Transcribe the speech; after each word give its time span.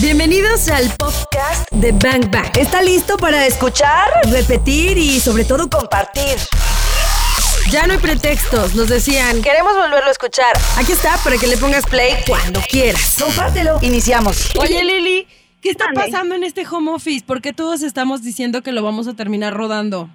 Bienvenidos 0.00 0.68
al 0.68 0.90
podcast 0.96 1.70
de 1.70 1.92
Bang 1.92 2.30
Bang. 2.30 2.56
¿Está 2.56 2.80
listo 2.82 3.18
para 3.18 3.46
escuchar, 3.46 4.08
repetir 4.30 4.96
y 4.96 5.20
sobre 5.20 5.44
todo 5.44 5.68
compartir? 5.68 6.38
Ya 7.70 7.86
no 7.86 7.92
hay 7.92 7.98
pretextos, 7.98 8.74
nos 8.74 8.88
decían. 8.88 9.42
Queremos 9.42 9.74
volverlo 9.74 10.08
a 10.08 10.10
escuchar. 10.10 10.58
Aquí 10.78 10.92
está 10.92 11.18
para 11.22 11.36
que 11.36 11.46
le 11.46 11.58
pongas 11.58 11.84
play 11.84 12.14
cuando 12.26 12.60
quieras. 12.62 13.16
Compártelo. 13.20 13.78
Iniciamos. 13.82 14.56
Oye, 14.58 14.82
Lili, 14.82 15.28
¿qué 15.60 15.70
está 15.70 15.86
pasando 15.94 16.34
en 16.34 16.44
este 16.44 16.66
home 16.66 16.90
office? 16.90 17.24
¿Por 17.24 17.42
qué 17.42 17.52
todos 17.52 17.82
estamos 17.82 18.22
diciendo 18.22 18.62
que 18.62 18.72
lo 18.72 18.82
vamos 18.82 19.08
a 19.08 19.14
terminar 19.14 19.52
rodando? 19.52 20.08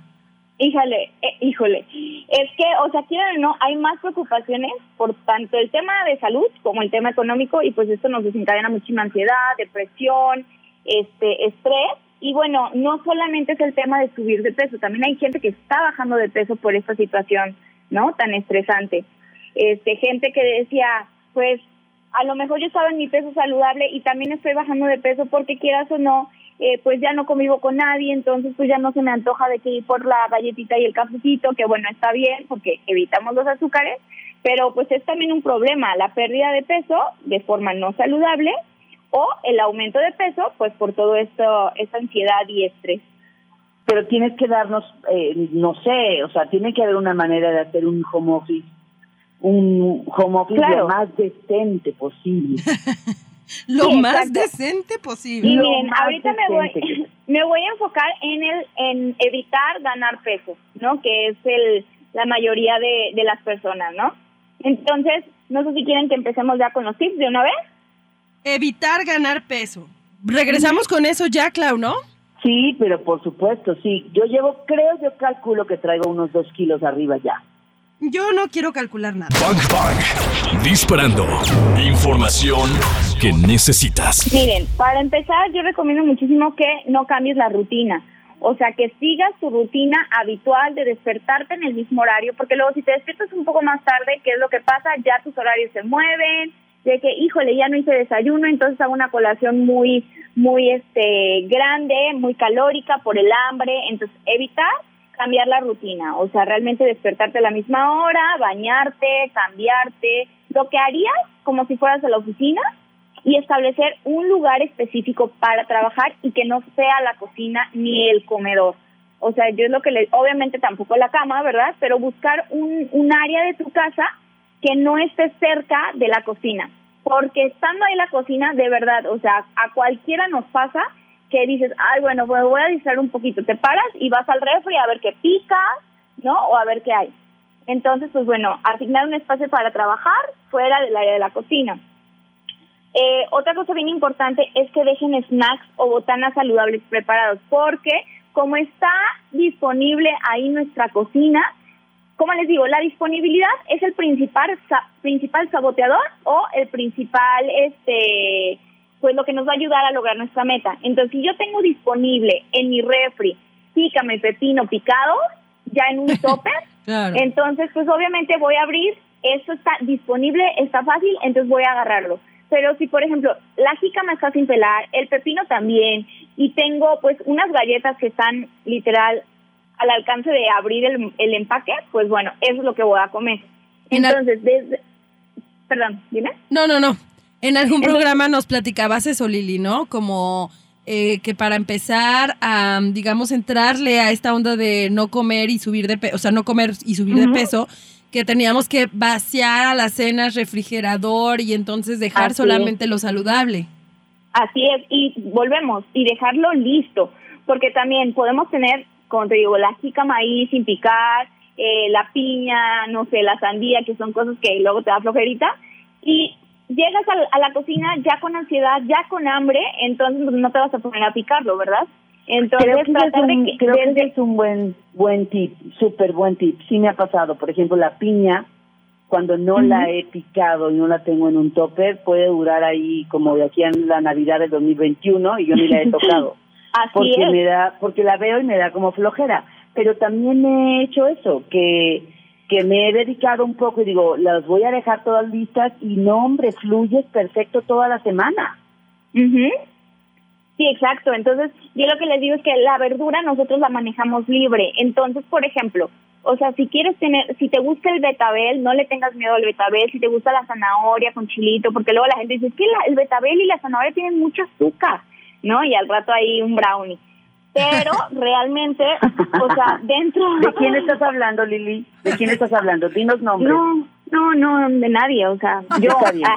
Híjole, 0.59 1.11
eh, 1.21 1.37
híjole. 1.41 1.85
Es 2.29 2.49
que, 2.57 2.63
o 2.83 2.91
sea, 2.91 3.03
quieren 3.03 3.37
o 3.37 3.49
no, 3.49 3.55
hay 3.59 3.75
más 3.75 3.99
preocupaciones 3.99 4.71
por 4.97 5.13
tanto 5.25 5.57
el 5.57 5.69
tema 5.69 5.93
de 6.05 6.17
salud 6.19 6.47
como 6.63 6.81
el 6.81 6.89
tema 6.89 7.11
económico 7.11 7.61
y 7.61 7.71
pues 7.71 7.87
esto 7.89 8.09
nos 8.09 8.23
desencadena 8.23 8.69
muchísima 8.69 9.03
ansiedad, 9.03 9.55
depresión, 9.57 10.45
este, 10.85 11.45
estrés. 11.45 11.91
Y 12.19 12.33
bueno, 12.33 12.71
no 12.73 13.03
solamente 13.03 13.53
es 13.53 13.59
el 13.59 13.75
tema 13.75 13.99
de 13.99 14.09
subir 14.15 14.41
de 14.41 14.51
peso, 14.51 14.79
también 14.79 15.05
hay 15.05 15.15
gente 15.17 15.39
que 15.39 15.49
está 15.49 15.79
bajando 15.79 16.15
de 16.15 16.29
peso 16.29 16.55
por 16.55 16.75
esta 16.75 16.95
situación, 16.95 17.55
¿no? 17.91 18.13
Tan 18.13 18.33
estresante. 18.33 19.05
Este, 19.53 19.97
gente 19.97 20.31
que 20.33 20.43
decía, 20.43 21.07
pues, 21.33 21.61
a 22.13 22.23
lo 22.23 22.33
mejor 22.33 22.59
yo 22.59 22.65
estaba 22.65 22.89
en 22.89 22.97
mi 22.97 23.07
peso 23.07 23.31
saludable 23.33 23.89
y 23.91 23.99
también 23.99 24.31
estoy 24.31 24.53
bajando 24.53 24.87
de 24.87 24.97
peso 24.97 25.27
porque 25.27 25.59
quieras 25.59 25.91
o 25.91 25.99
no, 25.99 26.29
eh, 26.59 26.79
pues 26.83 26.99
ya 26.99 27.13
no 27.13 27.25
convivo 27.25 27.59
con 27.59 27.75
nadie, 27.77 28.11
entonces 28.13 28.53
pues 28.57 28.67
ya 28.67 28.77
no 28.79 28.91
se 28.91 29.01
me 29.01 29.11
antoja 29.11 29.47
de 29.47 29.59
que 29.59 29.69
ir 29.69 29.85
por 29.85 30.05
la 30.05 30.27
galletita 30.29 30.77
y 30.77 30.85
el 30.85 30.93
cafecito, 30.93 31.51
que 31.55 31.65
bueno, 31.65 31.87
está 31.91 32.11
bien 32.11 32.45
porque 32.47 32.79
evitamos 32.87 33.35
los 33.35 33.45
azúcares, 33.47 33.99
pero 34.43 34.73
pues 34.73 34.91
es 34.91 35.03
también 35.05 35.31
un 35.31 35.41
problema 35.41 35.95
la 35.97 36.13
pérdida 36.13 36.51
de 36.51 36.63
peso 36.63 36.97
de 37.25 37.39
forma 37.41 37.73
no 37.73 37.93
saludable 37.93 38.51
o 39.11 39.27
el 39.43 39.59
aumento 39.59 39.99
de 39.99 40.11
peso 40.13 40.51
pues 40.57 40.73
por 40.73 40.93
todo 40.93 41.15
esto, 41.15 41.71
esta 41.75 41.97
ansiedad 41.97 42.47
y 42.47 42.65
estrés. 42.65 43.01
pero 43.85 44.05
tienes 44.07 44.35
que 44.37 44.47
darnos, 44.47 44.83
eh, 45.09 45.47
no 45.53 45.73
sé, 45.75 46.23
o 46.23 46.29
sea, 46.29 46.49
tiene 46.49 46.73
que 46.73 46.83
haber 46.83 46.95
una 46.95 47.13
manera 47.13 47.51
de 47.51 47.59
hacer 47.61 47.85
un 47.87 48.03
home 48.11 48.33
office, 48.33 48.67
un 49.41 50.03
home 50.07 50.39
office 50.39 50.57
Claro. 50.59 50.79
lo 50.79 50.87
más 50.87 51.15
decente 51.15 51.93
posible. 51.93 52.61
Lo 53.67 53.85
Sí, 53.91 53.97
más 53.97 54.15
exacto. 54.27 54.39
decente 54.41 54.99
posible. 54.99 55.49
Y 55.49 55.57
miren, 55.57 55.89
ahorita 55.93 56.33
me 56.33 56.55
voy, 56.55 57.07
me 57.27 57.43
voy 57.43 57.61
a 57.61 57.71
enfocar 57.71 58.09
en 58.21 58.43
el 58.43 58.65
en 58.77 59.15
evitar 59.19 59.81
ganar 59.81 60.21
peso, 60.23 60.57
¿no? 60.79 61.01
Que 61.01 61.27
es 61.29 61.37
el 61.45 61.85
la 62.13 62.25
mayoría 62.25 62.79
de, 62.79 63.11
de 63.15 63.23
las 63.23 63.41
personas, 63.43 63.93
¿no? 63.95 64.13
Entonces, 64.59 65.23
no 65.49 65.63
sé 65.63 65.73
si 65.73 65.85
quieren 65.85 66.09
que 66.09 66.15
empecemos 66.15 66.57
ya 66.57 66.71
con 66.71 66.83
los 66.83 66.97
tips 66.97 67.17
de 67.17 67.27
una 67.27 67.43
vez. 67.43 67.53
Evitar 68.43 69.05
ganar 69.05 69.43
peso. 69.47 69.87
Regresamos 70.25 70.87
con 70.87 71.05
eso 71.05 71.27
ya, 71.27 71.51
Clau, 71.51 71.77
¿no? 71.77 71.93
Sí, 72.43 72.75
pero 72.79 73.03
por 73.03 73.21
supuesto, 73.23 73.75
sí. 73.83 74.09
Yo 74.13 74.23
llevo, 74.25 74.63
creo, 74.65 74.99
yo 75.01 75.15
calculo 75.17 75.65
que 75.67 75.77
traigo 75.77 76.09
unos 76.09 76.31
dos 76.31 76.47
kilos 76.53 76.81
arriba 76.83 77.17
ya. 77.23 77.43
Yo 77.99 78.31
no 78.31 78.47
quiero 78.47 78.73
calcular 78.73 79.15
nada. 79.15 79.29
Bang 79.41 79.57
Bang. 79.71 80.26
Disparando. 80.69 81.23
Información 81.79 82.67
que 83.21 83.31
necesitas. 83.31 84.27
Miren, 84.33 84.67
para 84.75 84.99
empezar, 84.99 85.49
yo 85.53 85.61
recomiendo 85.61 86.03
muchísimo 86.03 86.57
que 86.57 86.67
no 86.87 87.07
cambies 87.07 87.37
la 87.37 87.47
rutina. 87.47 88.03
O 88.41 88.53
sea, 88.55 88.73
que 88.73 88.89
sigas 88.99 89.31
tu 89.39 89.49
rutina 89.49 89.95
habitual 90.19 90.75
de 90.75 90.83
despertarte 90.83 91.53
en 91.53 91.63
el 91.63 91.73
mismo 91.73 92.01
horario, 92.01 92.33
porque 92.35 92.57
luego 92.57 92.73
si 92.73 92.81
te 92.81 92.91
despiertas 92.91 93.31
un 93.31 93.45
poco 93.45 93.61
más 93.61 93.81
tarde, 93.85 94.19
¿qué 94.25 94.31
es 94.31 94.39
lo 94.39 94.49
que 94.49 94.59
pasa? 94.59 94.89
Ya 95.05 95.21
tus 95.23 95.37
horarios 95.37 95.71
se 95.71 95.83
mueven, 95.83 96.51
de 96.83 96.99
que, 96.99 97.13
híjole, 97.13 97.55
ya 97.55 97.69
no 97.69 97.77
hice 97.77 97.91
desayuno, 97.91 98.45
entonces 98.45 98.81
hago 98.81 98.91
una 98.91 99.09
colación 99.09 99.65
muy, 99.65 100.03
muy, 100.35 100.71
este, 100.71 101.47
grande, 101.47 101.95
muy 102.15 102.33
calórica 102.33 102.97
por 103.05 103.17
el 103.17 103.31
hambre. 103.47 103.71
Entonces, 103.89 104.17
evitar 104.25 104.73
cambiar 105.13 105.47
la 105.47 105.61
rutina, 105.61 106.17
o 106.17 106.27
sea, 106.27 106.43
realmente 106.43 106.83
despertarte 106.83 107.37
a 107.37 107.41
la 107.41 107.51
misma 107.51 108.03
hora, 108.03 108.35
bañarte, 108.37 109.31
cambiarte, 109.33 110.27
lo 110.49 110.69
que 110.69 110.77
harías 110.77 111.13
como 111.43 111.65
si 111.65 111.77
fueras 111.77 112.03
a 112.03 112.09
la 112.09 112.17
oficina 112.17 112.61
y 113.23 113.35
establecer 113.37 113.95
un 114.03 114.29
lugar 114.29 114.61
específico 114.61 115.31
para 115.39 115.65
trabajar 115.65 116.13
y 116.21 116.31
que 116.31 116.45
no 116.45 116.61
sea 116.75 117.01
la 117.01 117.15
cocina 117.15 117.69
ni 117.73 118.09
el 118.09 118.25
comedor. 118.25 118.75
O 119.19 119.31
sea, 119.31 119.49
yo 119.49 119.65
es 119.65 119.71
lo 119.71 119.81
que 119.81 119.91
le, 119.91 120.07
obviamente 120.11 120.59
tampoco 120.59 120.95
la 120.95 121.09
cama, 121.09 121.41
¿verdad? 121.41 121.75
Pero 121.79 121.99
buscar 121.99 122.45
un, 122.51 122.87
un 122.91 123.13
área 123.13 123.43
de 123.45 123.55
tu 123.55 123.69
casa 123.71 124.03
que 124.61 124.75
no 124.75 124.97
esté 124.97 125.31
cerca 125.39 125.91
de 125.95 126.07
la 126.07 126.21
cocina. 126.23 126.69
Porque 127.03 127.45
estando 127.45 127.85
ahí 127.85 127.95
la 127.95 128.09
cocina, 128.09 128.53
de 128.53 128.69
verdad, 128.69 129.05
o 129.07 129.19
sea, 129.19 129.45
a 129.55 129.73
cualquiera 129.73 130.27
nos 130.27 130.45
pasa 130.45 130.81
que 131.29 131.45
dices, 131.47 131.71
ay, 131.77 132.01
bueno, 132.01 132.25
pues 132.27 132.43
voy 132.43 132.61
a 132.61 132.69
distraer 132.69 132.99
un 132.99 133.09
poquito. 133.09 133.43
Te 133.43 133.55
paras 133.55 133.85
y 133.95 134.09
vas 134.09 134.27
al 134.29 134.41
refri 134.41 134.75
a 134.77 134.87
ver 134.87 134.99
qué 134.99 135.13
pica, 135.21 135.61
¿no? 136.23 136.33
O 136.47 136.55
a 136.55 136.65
ver 136.65 136.81
qué 136.83 136.93
hay. 136.93 137.13
Entonces, 137.67 138.09
pues 138.13 138.25
bueno, 138.25 138.59
asignar 138.63 139.05
un 139.05 139.13
espacio 139.13 139.49
para 139.49 139.71
trabajar 139.71 140.21
fuera 140.49 140.79
del 140.81 140.95
área 140.95 141.13
de 141.13 141.19
la 141.19 141.29
cocina. 141.31 141.77
Eh, 142.93 143.25
otra 143.31 143.53
cosa 143.53 143.73
bien 143.73 143.89
importante 143.89 144.49
es 144.55 144.71
que 144.71 144.83
dejen 144.83 145.21
snacks 145.25 145.67
o 145.75 145.87
botanas 145.87 146.33
saludables 146.33 146.81
preparados, 146.89 147.39
porque 147.49 147.91
como 148.33 148.55
está 148.55 148.91
disponible 149.31 150.09
ahí 150.29 150.49
nuestra 150.49 150.89
cocina, 150.89 151.41
como 152.15 152.33
les 152.33 152.47
digo, 152.47 152.65
la 152.67 152.79
disponibilidad 152.79 153.49
es 153.69 153.83
el 153.83 153.93
principal 153.93 154.57
sa- 154.69 154.87
principal 155.01 155.49
saboteador 155.51 156.01
o 156.23 156.43
el 156.53 156.67
principal 156.69 157.45
este 157.49 158.59
pues 158.99 159.15
lo 159.15 159.23
que 159.25 159.33
nos 159.33 159.47
va 159.47 159.51
a 159.51 159.55
ayudar 159.55 159.85
a 159.85 159.91
lograr 159.91 160.17
nuestra 160.17 160.43
meta. 160.43 160.75
Entonces, 160.81 161.11
si 161.11 161.23
yo 161.23 161.35
tengo 161.37 161.61
disponible 161.61 162.43
en 162.51 162.69
mi 162.69 162.81
refri 162.81 163.37
pícame 163.75 164.17
pepino 164.17 164.65
picado 164.65 165.13
ya 165.65 165.83
en 165.91 165.99
un 165.99 166.07
topper, 166.21 166.63
Claro. 166.87 167.17
entonces, 167.19 167.69
pues 167.73 167.85
obviamente 167.89 168.37
voy 168.37 168.55
a 168.55 168.63
abrir, 168.63 168.93
eso 169.21 169.51
está 169.51 169.71
disponible, 169.81 170.41
está 170.57 170.83
fácil, 170.83 171.13
entonces 171.21 171.49
voy 171.49 171.63
a 171.63 171.73
agarrarlo. 171.73 172.17
Pero 172.49 172.77
si, 172.77 172.87
por 172.87 173.03
ejemplo, 173.03 173.35
la 173.57 173.75
jícama 173.75 174.13
está 174.13 174.31
sin 174.31 174.47
pelar, 174.47 174.87
el 174.93 175.09
pepino 175.09 175.45
también, 175.47 176.07
y 176.37 176.51
tengo 176.53 176.97
pues 177.01 177.17
unas 177.25 177.51
galletas 177.51 177.97
que 177.97 178.07
están 178.07 178.47
literal 178.63 179.21
al 179.79 179.89
alcance 179.89 180.29
de 180.29 180.49
abrir 180.57 180.85
el, 180.85 181.13
el 181.17 181.33
empaque, 181.33 181.73
pues 181.91 182.07
bueno, 182.07 182.31
eso 182.39 182.59
es 182.59 182.63
lo 182.63 182.73
que 182.73 182.83
voy 182.83 183.01
a 183.03 183.09
comer. 183.09 183.41
Entonces, 183.89 184.41
desde... 184.41 184.79
Perdón, 185.67 186.01
dime. 186.09 186.31
No, 186.49 186.67
no, 186.67 186.79
no. 186.79 186.95
En 187.41 187.57
algún 187.57 187.81
programa 187.81 188.29
nos 188.29 188.45
platicabas 188.45 189.07
eso, 189.07 189.27
Lili, 189.27 189.59
¿no? 189.59 189.87
Como 189.87 190.51
eh, 190.89 191.19
que 191.19 191.35
para 191.35 191.57
empezar 191.57 192.37
a, 192.39 192.79
digamos, 192.81 193.33
entrarle 193.33 193.99
a 193.99 194.11
esta 194.11 194.33
onda 194.33 194.55
de 194.55 194.87
no 194.89 195.09
comer 195.09 195.49
y 195.49 195.59
subir 195.59 195.85
de 195.85 195.97
peso, 195.97 196.15
o 196.15 196.17
sea, 196.17 196.31
no 196.31 196.45
comer 196.45 196.71
y 196.85 196.95
subir 196.95 197.15
de 197.15 197.27
peso, 197.27 197.67
que 198.09 198.23
teníamos 198.23 198.69
que 198.69 198.87
vaciar 198.93 199.67
a 199.67 199.75
las 199.75 199.91
cenas 199.91 200.33
refrigerador 200.33 201.41
y 201.41 201.51
entonces 201.51 201.99
dejar 201.99 202.27
Así 202.27 202.31
es. 202.31 202.37
solamente 202.37 202.87
lo 202.87 202.99
saludable. 202.99 203.65
Así 204.31 204.65
es, 204.65 204.85
y 204.89 205.13
volvemos, 205.17 205.83
y 205.93 206.05
dejarlo 206.05 206.53
listo, 206.53 207.11
porque 207.45 207.69
también 207.71 208.13
podemos 208.13 208.49
tener, 208.49 208.85
como 209.09 209.27
te 209.27 209.35
digo, 209.35 209.57
la 209.57 209.75
jícama 209.81 210.15
ahí 210.15 210.47
sin 210.47 210.63
picar, 210.63 211.27
eh, 211.57 211.89
la 211.89 212.09
piña, 212.13 212.87
no 212.91 213.03
sé, 213.11 213.23
la 213.23 213.37
sandía, 213.39 213.79
que 213.85 213.95
son 213.97 214.13
cosas 214.13 214.37
que 214.41 214.61
luego 214.61 214.83
te 214.83 214.91
da 214.91 215.01
flojerita, 215.01 215.47
y 216.01 216.37
llegas 216.69 217.07
a 217.07 217.15
la, 217.15 217.27
a 217.31 217.39
la 217.39 217.53
cocina 217.53 217.95
ya 217.97 218.19
con 218.19 218.35
ansiedad, 218.35 218.77
ya 218.85 219.05
con 219.09 219.27
hambre, 219.27 219.59
entonces 219.81 220.21
pues, 220.23 220.35
no 220.35 220.51
te 220.51 220.59
vas 220.59 220.73
a 220.73 220.79
poner 220.79 221.03
a 221.03 221.13
picarlo, 221.13 221.57
¿verdad? 221.57 221.87
Entonces, 222.27 222.65
Creo 222.71 222.75
que, 222.75 222.81
ese 222.81 222.91
es 222.91 222.97
tratar 222.97 223.21
un, 223.29 223.45
de 223.45 223.51
que 223.51 223.57
creo 223.57 223.73
que 223.73 223.85
desde- 223.87 223.99
ese 224.01 224.09
es 224.11 224.17
un 224.17 224.35
buen 224.35 224.75
buen 224.93 225.27
tip, 225.27 225.53
súper 225.79 226.11
buen 226.11 226.35
tip. 226.35 226.59
Sí 226.67 226.77
me 226.79 226.89
ha 226.89 226.93
pasado, 226.93 227.35
por 227.35 227.49
ejemplo, 227.49 227.77
la 227.77 227.97
piña, 227.97 228.45
cuando 229.07 229.37
no 229.37 229.61
la 229.61 229.89
he 229.89 230.03
picado 230.03 230.69
y 230.69 230.73
no 230.73 230.87
la 230.87 231.03
tengo 231.05 231.29
en 231.29 231.37
un 231.37 231.51
topper, 231.51 232.03
puede 232.03 232.25
durar 232.27 232.65
ahí 232.65 233.05
como 233.05 233.35
de 233.35 233.45
aquí 233.45 233.63
a 233.63 233.71
la 233.71 234.01
Navidad 234.01 234.39
del 234.39 234.49
2021 234.49 235.39
y 235.39 235.45
yo 235.45 235.55
ni 235.55 235.69
la 235.69 235.81
he 235.83 235.89
tocado. 235.91 236.35
así 236.73 236.89
porque 236.93 237.23
es. 237.23 237.31
me 237.31 237.43
da 237.45 237.75
porque 237.79 238.03
la 238.03 238.17
veo 238.17 238.39
y 238.41 238.43
me 238.43 238.57
da 238.57 238.71
como 238.71 238.91
flojera 238.91 239.45
pero 239.73 239.95
también 239.95 240.43
he 240.43 240.83
hecho 240.83 241.05
eso 241.07 241.43
que 241.51 242.03
que 242.49 242.63
me 242.63 242.89
he 242.89 242.93
dedicado 242.93 243.43
un 243.43 243.55
poco 243.55 243.81
y 243.81 243.85
digo 243.85 244.15
las 244.17 244.45
voy 244.47 244.63
a 244.63 244.71
dejar 244.71 245.03
todas 245.03 245.27
listas 245.29 245.73
y 245.81 245.97
no 245.97 246.17
hombre 246.25 246.51
fluyes 246.53 247.05
perfecto 247.07 247.61
toda 247.61 247.87
la 247.87 247.99
semana 247.99 248.57
Ujú. 249.13 249.49
Sí, 250.57 250.67
exacto. 250.67 251.13
Entonces, 251.13 251.51
yo 251.75 251.85
lo 251.85 251.97
que 251.97 252.05
les 252.07 252.19
digo 252.19 252.35
es 252.35 252.41
que 252.41 252.55
la 252.57 252.77
verdura 252.77 253.21
nosotros 253.21 253.59
la 253.59 253.69
manejamos 253.69 254.27
libre. 254.27 254.73
Entonces, 254.77 255.23
por 255.29 255.45
ejemplo, 255.45 255.89
o 256.23 256.35
sea, 256.35 256.51
si 256.53 256.67
quieres 256.67 256.97
tener, 256.97 257.35
si 257.37 257.47
te 257.47 257.59
gusta 257.59 257.89
el 257.91 257.99
betabel, 258.01 258.63
no 258.63 258.73
le 258.73 258.85
tengas 258.85 259.13
miedo 259.15 259.35
al 259.35 259.43
betabel. 259.45 259.89
Si 259.91 259.99
te 259.99 260.07
gusta 260.07 260.31
la 260.31 260.45
zanahoria 260.45 261.13
con 261.13 261.27
chilito, 261.27 261.71
porque 261.71 261.93
luego 261.93 262.07
la 262.07 262.17
gente 262.17 262.33
dice, 262.33 262.47
es 262.47 262.53
que 262.55 262.65
la- 262.65 262.85
el 262.87 262.95
betabel 262.95 263.39
y 263.39 263.45
la 263.45 263.59
zanahoria 263.59 263.91
tienen 263.93 264.19
mucho 264.19 264.43
azúcar, 264.43 265.01
¿no? 265.43 265.63
Y 265.63 265.73
al 265.75 265.87
rato 265.87 266.11
hay 266.11 266.41
un 266.41 266.55
brownie. 266.55 266.97
Pero 267.57 267.91
realmente, 268.11 268.83
o 269.41 269.53
sea, 269.53 269.79
dentro... 269.83 270.39
¿De 270.39 270.53
quién 270.53 270.75
estás 270.75 271.01
hablando, 271.01 271.43
Lili? 271.45 271.85
¿De 272.03 272.11
quién 272.15 272.29
estás 272.29 272.53
hablando? 272.53 272.87
Dinos 272.89 273.19
nombres. 273.21 273.51
No, 273.51 273.87
No, 274.11 274.35
no, 274.35 274.69
de 274.69 274.89
nadie, 274.89 275.27
o 275.27 275.37
sea, 275.37 275.61
yo, 275.81 275.89
Está 275.89 276.11
bien. 276.11 276.27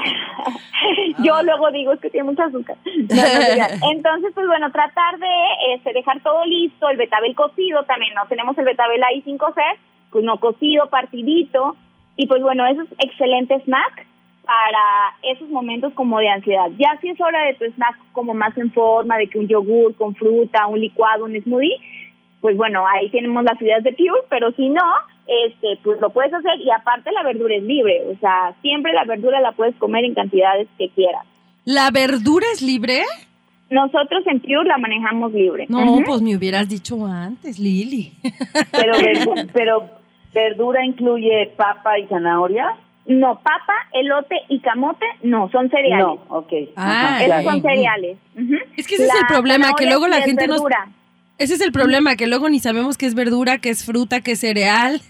yo 1.24 1.42
luego 1.42 1.70
digo 1.70 1.92
es 1.92 2.00
que 2.00 2.08
tiene 2.08 2.24
mucha 2.24 2.44
azúcar. 2.44 2.76
No, 2.84 3.16
no, 3.16 3.52
diga. 3.52 3.68
Entonces, 3.92 4.32
pues 4.34 4.46
bueno, 4.46 4.72
tratar 4.72 5.18
de 5.18 5.74
este, 5.74 5.92
dejar 5.92 6.20
todo 6.22 6.44
listo, 6.46 6.88
el 6.88 6.96
betabel 6.96 7.34
cocido 7.34 7.84
también, 7.84 8.14
¿no? 8.14 8.26
Tenemos 8.26 8.56
el 8.56 8.64
betabel 8.64 9.02
ahí 9.02 9.20
sin 9.22 9.36
cocer, 9.36 9.76
pues 10.10 10.24
no 10.24 10.40
cocido, 10.40 10.88
partidito, 10.88 11.76
y 12.16 12.26
pues 12.26 12.42
bueno, 12.42 12.66
eso 12.66 12.82
es 12.82 12.88
excelente 12.98 13.60
snack 13.64 14.06
para 14.50 15.32
esos 15.32 15.48
momentos 15.48 15.92
como 15.94 16.18
de 16.18 16.28
ansiedad. 16.28 16.66
Ya 16.76 16.98
si 17.00 17.08
es 17.08 17.20
hora 17.20 17.44
de 17.44 17.54
tu 17.54 17.66
snack 17.66 17.96
como 18.10 18.34
más 18.34 18.58
en 18.58 18.72
forma, 18.72 19.16
de 19.16 19.28
que 19.28 19.38
un 19.38 19.46
yogur 19.46 19.94
con 19.94 20.16
fruta, 20.16 20.66
un 20.66 20.80
licuado, 20.80 21.26
un 21.26 21.40
smoothie, 21.40 21.78
pues 22.40 22.56
bueno, 22.56 22.84
ahí 22.84 23.08
tenemos 23.10 23.44
las 23.44 23.62
ideas 23.62 23.84
de 23.84 23.92
Pure, 23.92 24.22
pero 24.28 24.50
si 24.56 24.68
no, 24.68 24.82
este, 25.46 25.78
pues 25.84 26.00
lo 26.00 26.10
puedes 26.10 26.34
hacer 26.34 26.58
y 26.58 26.68
aparte 26.68 27.12
la 27.12 27.22
verdura 27.22 27.54
es 27.54 27.62
libre, 27.62 28.02
o 28.10 28.18
sea, 28.18 28.52
siempre 28.60 28.92
la 28.92 29.04
verdura 29.04 29.40
la 29.40 29.52
puedes 29.52 29.76
comer 29.76 30.04
en 30.04 30.14
cantidades 30.14 30.66
que 30.76 30.88
quieras. 30.88 31.24
¿La 31.64 31.92
verdura 31.92 32.46
es 32.52 32.60
libre? 32.60 33.04
Nosotros 33.70 34.26
en 34.26 34.40
Pure 34.40 34.64
la 34.66 34.78
manejamos 34.78 35.32
libre. 35.32 35.66
No, 35.68 36.02
pues 36.04 36.22
me 36.22 36.34
hubieras 36.34 36.68
dicho 36.68 37.06
antes, 37.06 37.60
Lili. 37.60 38.14
Pero 39.52 39.90
verdura 40.34 40.84
incluye 40.84 41.52
papa 41.56 42.00
y 42.00 42.08
zanahoria. 42.08 42.76
No, 43.06 43.36
papa, 43.36 43.74
elote 43.92 44.36
y 44.48 44.60
camote, 44.60 45.04
no, 45.22 45.48
son 45.50 45.68
cereales. 45.70 46.06
No, 46.06 46.12
ok. 46.28 46.52
Ah, 46.76 46.90
Ajá, 47.06 47.16
Esos 47.16 47.26
claro. 47.26 47.50
son 47.50 47.62
cereales. 47.62 48.18
Es 48.76 48.86
que 48.86 48.94
ese 48.96 49.04
es 49.06 49.14
el 49.14 49.26
problema, 49.26 49.72
que 49.76 49.86
luego 49.86 50.06
la 50.06 50.20
gente 50.22 50.46
nos- 50.46 50.58
verdura. 50.62 50.88
Ese 51.38 51.54
es 51.54 51.60
el 51.62 51.72
problema, 51.72 52.16
que 52.16 52.26
luego 52.26 52.48
ni 52.50 52.60
sabemos 52.60 52.98
qué 52.98 53.06
es 53.06 53.14
verdura, 53.14 53.58
qué 53.58 53.70
es 53.70 53.84
fruta, 53.86 54.20
qué 54.20 54.32
es 54.32 54.40
cereal, 54.40 55.00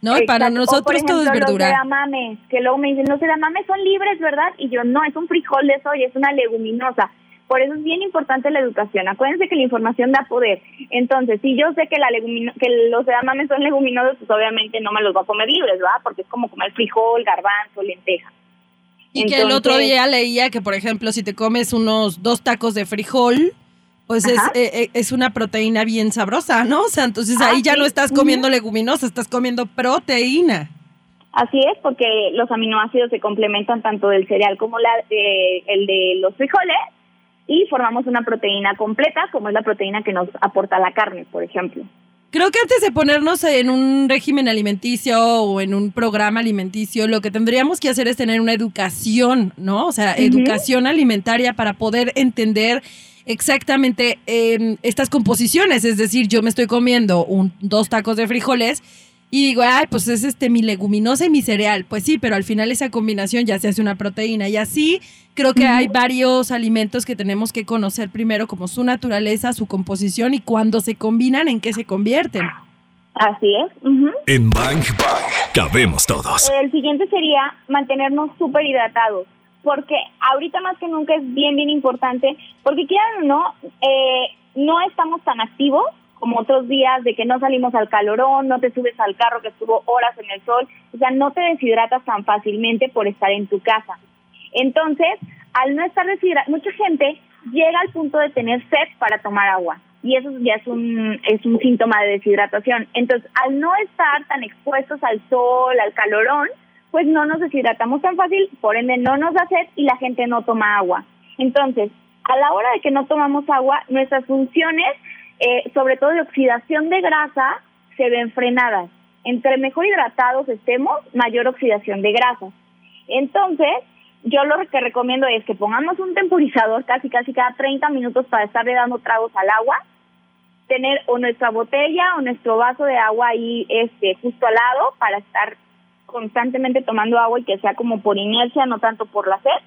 ¿no? 0.00 0.16
Y 0.16 0.24
para 0.24 0.46
Exacto. 0.46 0.62
O, 0.78 0.84
por 0.84 0.94
nosotros 0.94 1.04
todo 1.04 1.20
es 1.22 1.26
ejemplo, 1.26 1.40
Los 1.40 1.46
verdura. 1.58 1.68
edamames, 1.70 2.38
que 2.48 2.60
luego 2.60 2.78
me 2.78 2.88
dicen, 2.88 3.06
los 3.08 3.20
edamames 3.20 3.66
son 3.66 3.82
libres, 3.82 4.20
¿verdad? 4.20 4.52
Y 4.56 4.68
yo, 4.70 4.84
no, 4.84 5.02
es 5.04 5.14
un 5.16 5.26
frijol 5.26 5.66
de 5.66 5.82
soya, 5.82 6.06
es 6.06 6.14
una 6.14 6.30
leguminosa. 6.32 7.10
Por 7.50 7.60
eso 7.60 7.74
es 7.74 7.82
bien 7.82 8.00
importante 8.00 8.48
la 8.52 8.60
educación. 8.60 9.08
Acuérdense 9.08 9.48
que 9.48 9.56
la 9.56 9.62
información 9.62 10.12
da 10.12 10.24
poder. 10.28 10.62
Entonces, 10.90 11.40
si 11.42 11.56
yo 11.58 11.66
sé 11.74 11.88
que 11.88 11.98
la 11.98 12.08
legumino- 12.08 12.52
que 12.60 12.68
los 12.90 13.04
edamames 13.08 13.48
son 13.48 13.60
leguminosos, 13.60 14.16
pues 14.18 14.30
obviamente 14.30 14.78
no 14.80 14.92
me 14.92 15.02
los 15.02 15.12
voy 15.12 15.24
a 15.24 15.26
comer 15.26 15.48
libres, 15.48 15.74
¿verdad? 15.80 15.98
Porque 16.04 16.22
es 16.22 16.28
como 16.28 16.46
comer 16.48 16.70
frijol, 16.74 17.24
garbanzo, 17.24 17.82
lenteja. 17.82 18.30
Y 19.12 19.26
que 19.26 19.40
el 19.42 19.50
otro 19.50 19.76
día 19.78 20.06
leía 20.06 20.48
que, 20.50 20.60
por 20.60 20.74
ejemplo, 20.74 21.10
si 21.10 21.24
te 21.24 21.34
comes 21.34 21.72
unos 21.72 22.22
dos 22.22 22.40
tacos 22.42 22.74
de 22.74 22.86
frijol, 22.86 23.52
pues 24.06 24.26
es, 24.28 24.38
eh, 24.54 24.70
eh, 24.72 24.90
es 24.94 25.10
una 25.10 25.30
proteína 25.30 25.82
bien 25.84 26.12
sabrosa, 26.12 26.62
¿no? 26.62 26.82
O 26.82 26.88
sea, 26.88 27.02
entonces 27.02 27.36
Ah, 27.40 27.50
ahí 27.50 27.62
ya 27.62 27.72
sí. 27.74 27.80
no 27.80 27.84
estás 27.84 28.12
comiendo 28.12 28.48
leguminosa, 28.48 29.06
estás 29.06 29.26
comiendo 29.26 29.66
proteína. 29.66 30.70
Así 31.32 31.58
es, 31.58 31.78
porque 31.82 32.06
los 32.34 32.48
aminoácidos 32.52 33.10
se 33.10 33.18
complementan 33.18 33.82
tanto 33.82 34.06
del 34.08 34.28
cereal 34.28 34.56
como 34.56 34.78
la, 34.78 34.90
eh, 35.10 35.64
el 35.66 35.86
de 35.86 36.14
los 36.20 36.32
frijoles 36.36 36.76
y 37.50 37.66
formamos 37.68 38.06
una 38.06 38.22
proteína 38.22 38.76
completa, 38.76 39.22
como 39.32 39.48
es 39.48 39.54
la 39.54 39.62
proteína 39.62 40.04
que 40.04 40.12
nos 40.12 40.28
aporta 40.40 40.78
la 40.78 40.92
carne, 40.92 41.26
por 41.32 41.42
ejemplo. 41.42 41.82
Creo 42.30 42.52
que 42.52 42.60
antes 42.60 42.80
de 42.80 42.92
ponernos 42.92 43.42
en 43.42 43.70
un 43.70 44.08
régimen 44.08 44.48
alimenticio 44.48 45.18
o 45.20 45.60
en 45.60 45.74
un 45.74 45.90
programa 45.90 46.38
alimenticio, 46.38 47.08
lo 47.08 47.20
que 47.20 47.32
tendríamos 47.32 47.80
que 47.80 47.88
hacer 47.88 48.06
es 48.06 48.16
tener 48.16 48.40
una 48.40 48.52
educación, 48.52 49.52
¿no? 49.56 49.88
O 49.88 49.90
sea, 49.90 50.14
educación 50.14 50.86
alimentaria 50.86 51.54
para 51.54 51.72
poder 51.72 52.12
entender 52.14 52.84
exactamente 53.26 54.20
eh, 54.28 54.76
estas 54.84 55.10
composiciones. 55.10 55.84
Es 55.84 55.96
decir, 55.96 56.28
yo 56.28 56.42
me 56.42 56.50
estoy 56.50 56.68
comiendo 56.68 57.24
un, 57.24 57.52
dos 57.60 57.88
tacos 57.88 58.16
de 58.16 58.28
frijoles 58.28 58.80
y 59.30 59.46
digo, 59.46 59.62
ay, 59.64 59.86
pues 59.88 60.08
es 60.08 60.24
este 60.24 60.50
mi 60.50 60.60
leguminosa 60.60 61.26
y 61.26 61.30
mi 61.30 61.40
cereal. 61.40 61.84
Pues 61.88 62.02
sí, 62.02 62.18
pero 62.18 62.34
al 62.34 62.42
final 62.42 62.72
esa 62.72 62.90
combinación 62.90 63.46
ya 63.46 63.58
se 63.60 63.68
hace 63.68 63.80
una 63.80 63.94
proteína. 63.94 64.48
Y 64.48 64.56
así 64.56 65.00
creo 65.34 65.54
que 65.54 65.66
hay 65.66 65.86
varios 65.86 66.50
alimentos 66.50 67.06
que 67.06 67.14
tenemos 67.14 67.52
que 67.52 67.64
conocer 67.64 68.10
primero, 68.10 68.48
como 68.48 68.66
su 68.66 68.82
naturaleza, 68.82 69.52
su 69.52 69.66
composición 69.66 70.34
y 70.34 70.40
cuando 70.40 70.80
se 70.80 70.96
combinan, 70.96 71.46
en 71.46 71.60
qué 71.60 71.72
se 71.72 71.84
convierten. 71.84 72.48
Así 73.14 73.54
es. 73.54 73.72
ujú. 73.82 74.10
En 74.26 74.50
Bang 74.50 74.82
Bang 74.98 75.52
cabemos 75.54 76.06
todos. 76.06 76.50
El 76.60 76.70
siguiente 76.72 77.06
sería 77.08 77.54
mantenernos 77.68 78.30
súper 78.38 78.64
hidratados, 78.66 79.26
porque 79.62 79.94
ahorita 80.32 80.60
más 80.60 80.76
que 80.78 80.88
nunca 80.88 81.14
es 81.14 81.34
bien, 81.34 81.54
bien 81.54 81.70
importante, 81.70 82.36
porque 82.62 82.86
quieran 82.86 83.24
o 83.24 83.26
no, 83.26 83.54
eh, 83.80 84.36
no 84.54 84.80
estamos 84.88 85.22
tan 85.22 85.40
activos 85.40 85.84
como 86.20 86.38
otros 86.38 86.68
días 86.68 87.02
de 87.02 87.14
que 87.16 87.24
no 87.24 87.40
salimos 87.40 87.74
al 87.74 87.88
calorón, 87.88 88.46
no 88.46 88.60
te 88.60 88.70
subes 88.70 88.98
al 89.00 89.16
carro 89.16 89.42
que 89.42 89.48
estuvo 89.48 89.82
horas 89.86 90.16
en 90.18 90.30
el 90.30 90.40
sol, 90.42 90.68
o 90.94 90.98
sea, 90.98 91.10
no 91.10 91.32
te 91.32 91.40
deshidratas 91.40 92.04
tan 92.04 92.24
fácilmente 92.24 92.88
por 92.90 93.08
estar 93.08 93.30
en 93.32 93.48
tu 93.48 93.60
casa. 93.60 93.98
Entonces, 94.52 95.18
al 95.54 95.74
no 95.74 95.84
estar 95.84 96.06
deshidratada, 96.06 96.50
mucha 96.50 96.70
gente 96.72 97.18
llega 97.50 97.80
al 97.80 97.88
punto 97.88 98.18
de 98.18 98.30
tener 98.30 98.60
sed 98.68 98.96
para 98.98 99.18
tomar 99.18 99.48
agua 99.48 99.80
y 100.02 100.16
eso 100.16 100.30
ya 100.40 100.54
es 100.54 100.66
un 100.66 101.20
es 101.24 101.44
un 101.44 101.58
síntoma 101.58 102.00
de 102.02 102.12
deshidratación. 102.12 102.86
Entonces, 102.94 103.30
al 103.44 103.58
no 103.58 103.74
estar 103.76 104.24
tan 104.28 104.42
expuestos 104.42 105.02
al 105.02 105.20
sol, 105.28 105.74
al 105.78 105.92
calorón, 105.92 106.48
pues 106.90 107.06
no 107.06 107.24
nos 107.26 107.40
deshidratamos 107.40 108.02
tan 108.02 108.16
fácil, 108.16 108.48
por 108.60 108.76
ende 108.76 108.96
no 108.98 109.16
nos 109.16 109.34
da 109.34 109.46
sed 109.48 109.68
y 109.76 109.84
la 109.84 109.96
gente 109.96 110.26
no 110.26 110.42
toma 110.42 110.78
agua. 110.78 111.04
Entonces, 111.38 111.90
a 112.24 112.36
la 112.36 112.52
hora 112.52 112.70
de 112.72 112.80
que 112.80 112.90
no 112.90 113.06
tomamos 113.06 113.48
agua, 113.48 113.82
nuestras 113.88 114.24
funciones, 114.26 114.96
eh, 115.40 115.70
sobre 115.74 115.96
todo 115.96 116.10
de 116.10 116.20
oxidación 116.20 116.88
de 116.90 117.00
grasa, 117.00 117.62
se 117.96 118.08
ven 118.10 118.30
frenadas. 118.32 118.90
Entre 119.24 119.56
mejor 119.58 119.86
hidratados 119.86 120.48
estemos, 120.48 120.98
mayor 121.14 121.48
oxidación 121.48 122.02
de 122.02 122.12
grasas. 122.12 122.52
Entonces, 123.08 123.68
yo 124.24 124.44
lo 124.44 124.56
que 124.68 124.80
recomiendo 124.80 125.26
es 125.26 125.44
que 125.44 125.54
pongamos 125.54 125.98
un 125.98 126.14
temporizador 126.14 126.84
casi 126.84 127.08
casi 127.08 127.32
cada 127.32 127.54
30 127.54 127.88
minutos 127.88 128.26
para 128.26 128.44
estarle 128.44 128.74
dando 128.74 128.98
tragos 128.98 129.32
al 129.34 129.48
agua, 129.48 129.82
tener 130.68 131.00
o 131.06 131.18
nuestra 131.18 131.50
botella 131.50 132.16
o 132.16 132.20
nuestro 132.20 132.58
vaso 132.58 132.84
de 132.84 132.96
agua 132.96 133.28
ahí 133.28 133.66
este 133.68 134.14
justo 134.22 134.46
al 134.46 134.54
lado 134.54 134.94
para 134.98 135.18
estar 135.18 135.56
constantemente 136.06 136.82
tomando 136.82 137.18
agua 137.18 137.40
y 137.40 137.44
que 137.44 137.58
sea 137.58 137.74
como 137.74 138.02
por 138.02 138.18
inercia, 138.18 138.66
no 138.66 138.78
tanto 138.78 139.06
por 139.06 139.26
la 139.26 139.38
sed. 139.40 139.64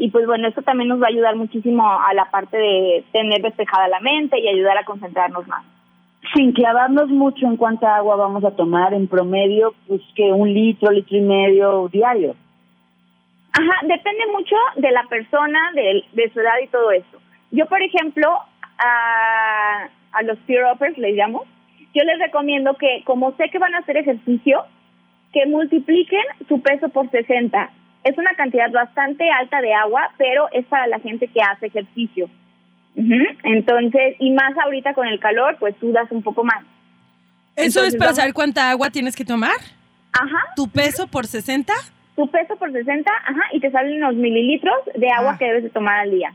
Y 0.00 0.10
pues 0.10 0.26
bueno, 0.26 0.46
esto 0.46 0.62
también 0.62 0.88
nos 0.88 1.02
va 1.02 1.06
a 1.06 1.10
ayudar 1.10 1.34
muchísimo 1.34 1.84
a 1.84 2.14
la 2.14 2.30
parte 2.30 2.56
de 2.56 3.04
tener 3.12 3.42
despejada 3.42 3.88
la 3.88 3.98
mente 3.98 4.38
y 4.38 4.46
ayudar 4.46 4.78
a 4.78 4.84
concentrarnos 4.84 5.46
más. 5.48 5.64
Sin 6.34 6.52
clavarnos 6.52 7.08
mucho 7.08 7.46
en 7.46 7.56
cuánta 7.56 7.96
agua 7.96 8.14
vamos 8.14 8.44
a 8.44 8.54
tomar, 8.54 8.94
en 8.94 9.08
promedio, 9.08 9.74
pues 9.88 10.00
que 10.14 10.32
un 10.32 10.54
litro, 10.54 10.92
litro 10.92 11.16
y 11.16 11.20
medio 11.20 11.88
diario. 11.88 12.36
Ajá, 13.52 13.86
depende 13.86 14.24
mucho 14.30 14.54
de 14.76 14.92
la 14.92 15.02
persona, 15.08 15.72
de, 15.74 16.04
de 16.12 16.32
su 16.32 16.38
edad 16.38 16.58
y 16.62 16.68
todo 16.68 16.92
esto. 16.92 17.18
Yo, 17.50 17.66
por 17.66 17.82
ejemplo, 17.82 18.28
a, 18.78 19.88
a 20.12 20.22
los 20.22 20.38
peer 20.46 20.64
uppers, 20.72 20.96
les 20.96 21.16
llamo, 21.16 21.44
yo 21.92 22.04
les 22.04 22.20
recomiendo 22.20 22.74
que, 22.74 23.02
como 23.04 23.32
sé 23.32 23.48
que 23.50 23.58
van 23.58 23.74
a 23.74 23.78
hacer 23.78 23.96
ejercicio, 23.96 24.62
que 25.32 25.46
multipliquen 25.46 26.22
su 26.46 26.60
peso 26.62 26.88
por 26.90 27.10
60. 27.10 27.70
Es 28.04 28.16
una 28.16 28.34
cantidad 28.34 28.70
bastante 28.70 29.28
alta 29.30 29.60
de 29.60 29.74
agua, 29.74 30.10
pero 30.16 30.48
es 30.52 30.64
para 30.66 30.86
la 30.86 30.98
gente 31.00 31.28
que 31.28 31.40
hace 31.42 31.66
ejercicio. 31.66 32.28
Entonces, 33.44 34.16
y 34.18 34.30
más 34.32 34.56
ahorita 34.64 34.94
con 34.94 35.06
el 35.06 35.20
calor, 35.20 35.56
pues 35.60 35.74
sudas 35.80 36.10
un 36.10 36.22
poco 36.22 36.44
más. 36.44 36.62
¿Eso 37.56 37.80
Entonces, 37.80 37.94
es 37.94 37.98
para 37.98 38.08
vamos- 38.10 38.16
saber 38.18 38.34
cuánta 38.34 38.70
agua 38.70 38.90
tienes 38.90 39.14
que 39.16 39.24
tomar? 39.24 39.56
Ajá, 40.12 40.38
¿Tu 40.56 40.68
peso 40.68 41.06
por 41.06 41.26
60? 41.26 41.72
tu 42.16 42.28
peso 42.28 42.56
por 42.56 42.72
60, 42.72 43.08
ajá, 43.26 43.42
y 43.52 43.60
te 43.60 43.70
salen 43.70 44.00
los 44.00 44.14
mililitros 44.16 44.74
de 44.96 45.08
agua 45.10 45.32
Ah. 45.34 45.38
que 45.38 45.44
debes 45.44 45.62
de 45.62 45.70
tomar 45.70 46.00
al 46.00 46.10
día. 46.10 46.32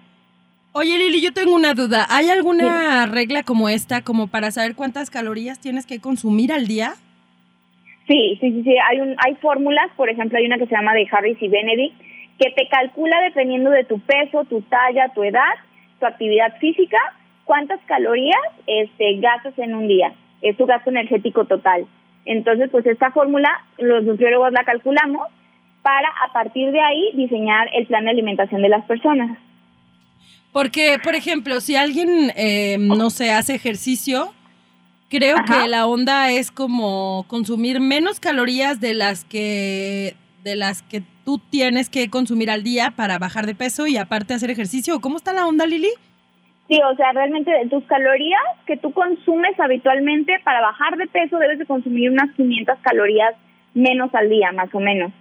Oye, 0.71 0.97
Lili, 0.97 1.21
yo 1.21 1.33
tengo 1.33 1.53
una 1.53 1.73
duda. 1.73 2.07
¿Hay 2.09 2.29
alguna 2.29 3.05
regla 3.05 3.43
como 3.43 3.67
esta, 3.67 4.01
como 4.01 4.27
para 4.27 4.49
saber 4.51 4.75
cuántas 4.75 5.09
calorías 5.09 5.59
tienes 5.59 5.85
que 5.85 5.99
consumir 5.99 6.53
al 6.53 6.67
día? 6.67 6.93
Sí, 8.07 8.37
sí, 8.39 8.51
sí, 8.51 8.63
sí. 8.63 8.75
Hay, 8.89 8.99
un, 8.99 9.15
hay 9.25 9.35
fórmulas, 9.35 9.89
por 9.95 10.09
ejemplo, 10.09 10.37
hay 10.37 10.45
una 10.45 10.57
que 10.57 10.67
se 10.67 10.75
llama 10.75 10.93
de 10.93 11.07
Harris 11.09 11.41
y 11.41 11.47
Benedict, 11.47 11.95
que 12.39 12.51
te 12.51 12.67
calcula 12.67 13.21
dependiendo 13.21 13.69
de 13.69 13.85
tu 13.85 13.99
peso, 13.99 14.43
tu 14.45 14.61
talla, 14.63 15.09
tu 15.13 15.23
edad, 15.23 15.53
tu 15.99 16.05
actividad 16.05 16.57
física, 16.59 16.97
cuántas 17.45 17.79
calorías 17.85 18.41
este, 18.67 19.19
gastas 19.19 19.57
en 19.57 19.75
un 19.75 19.87
día. 19.87 20.13
Es 20.41 20.57
tu 20.57 20.65
gasto 20.65 20.89
energético 20.89 21.45
total. 21.45 21.85
Entonces, 22.25 22.69
pues 22.69 22.85
esta 22.85 23.11
fórmula, 23.11 23.49
los 23.77 24.03
nutriólogos 24.03 24.51
la 24.51 24.63
calculamos 24.63 25.27
para 25.81 26.07
a 26.25 26.33
partir 26.33 26.71
de 26.71 26.79
ahí 26.79 27.11
diseñar 27.13 27.69
el 27.73 27.85
plan 27.85 28.05
de 28.05 28.11
alimentación 28.11 28.61
de 28.61 28.69
las 28.69 28.85
personas. 28.85 29.37
Porque, 30.51 30.97
por 31.03 31.15
ejemplo, 31.15 31.59
si 31.61 31.75
alguien, 31.75 32.31
eh, 32.35 32.77
no 32.79 33.09
sé, 33.09 33.31
hace 33.31 33.55
ejercicio, 33.55 34.33
creo 35.13 35.37
Ajá. 35.37 35.63
que 35.63 35.69
la 35.69 35.85
onda 35.85 36.31
es 36.31 36.51
como 36.51 37.25
consumir 37.27 37.79
menos 37.79 38.19
calorías 38.19 38.81
de 38.81 38.95
las 38.95 39.25
que 39.25 40.15
de 40.43 40.55
las 40.55 40.81
que 40.81 41.03
tú 41.23 41.39
tienes 41.49 41.89
que 41.89 42.09
consumir 42.09 42.49
al 42.49 42.63
día 42.63 42.91
para 42.97 43.17
bajar 43.17 43.45
de 43.45 43.55
peso 43.55 43.87
y 43.87 43.95
aparte 43.95 44.33
hacer 44.33 44.49
ejercicio. 44.49 44.99
¿Cómo 44.99 45.15
está 45.15 45.31
la 45.31 45.47
onda, 45.47 45.65
Lili? 45.65 45.89
Sí, 46.67 46.79
o 46.91 46.95
sea, 46.95 47.13
realmente 47.13 47.49
de 47.51 47.69
tus 47.69 47.83
calorías 47.85 48.41
que 48.65 48.75
tú 48.75 48.91
consumes 48.91 49.57
habitualmente 49.57 50.33
para 50.43 50.59
bajar 50.59 50.97
de 50.97 51.07
peso 51.07 51.37
debes 51.37 51.59
de 51.59 51.65
consumir 51.65 52.09
unas 52.09 52.33
500 52.35 52.77
calorías 52.81 53.35
menos 53.73 54.13
al 54.13 54.29
día, 54.29 54.51
más 54.51 54.73
o 54.73 54.79
menos. 54.79 55.13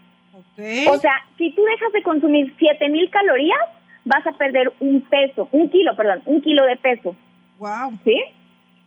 O 0.89 0.99
sea, 0.99 1.13
si 1.39 1.53
tú 1.53 1.63
dejas 1.65 1.93
de 1.93 2.03
consumir 2.03 2.55
7000 2.59 3.11
calorías, 3.11 3.61
vas 4.05 4.27
a 4.27 4.33
perder 4.33 4.73
un 4.81 5.03
peso, 5.03 5.49
un 5.53 5.69
kilo, 5.71 5.95
perdón, 5.97 6.23
un 6.27 6.41
kilo 6.41 6.65
de 6.65 6.77
peso. 6.77 7.15
Wow. 7.59 7.99
¿Sí? 8.05 8.21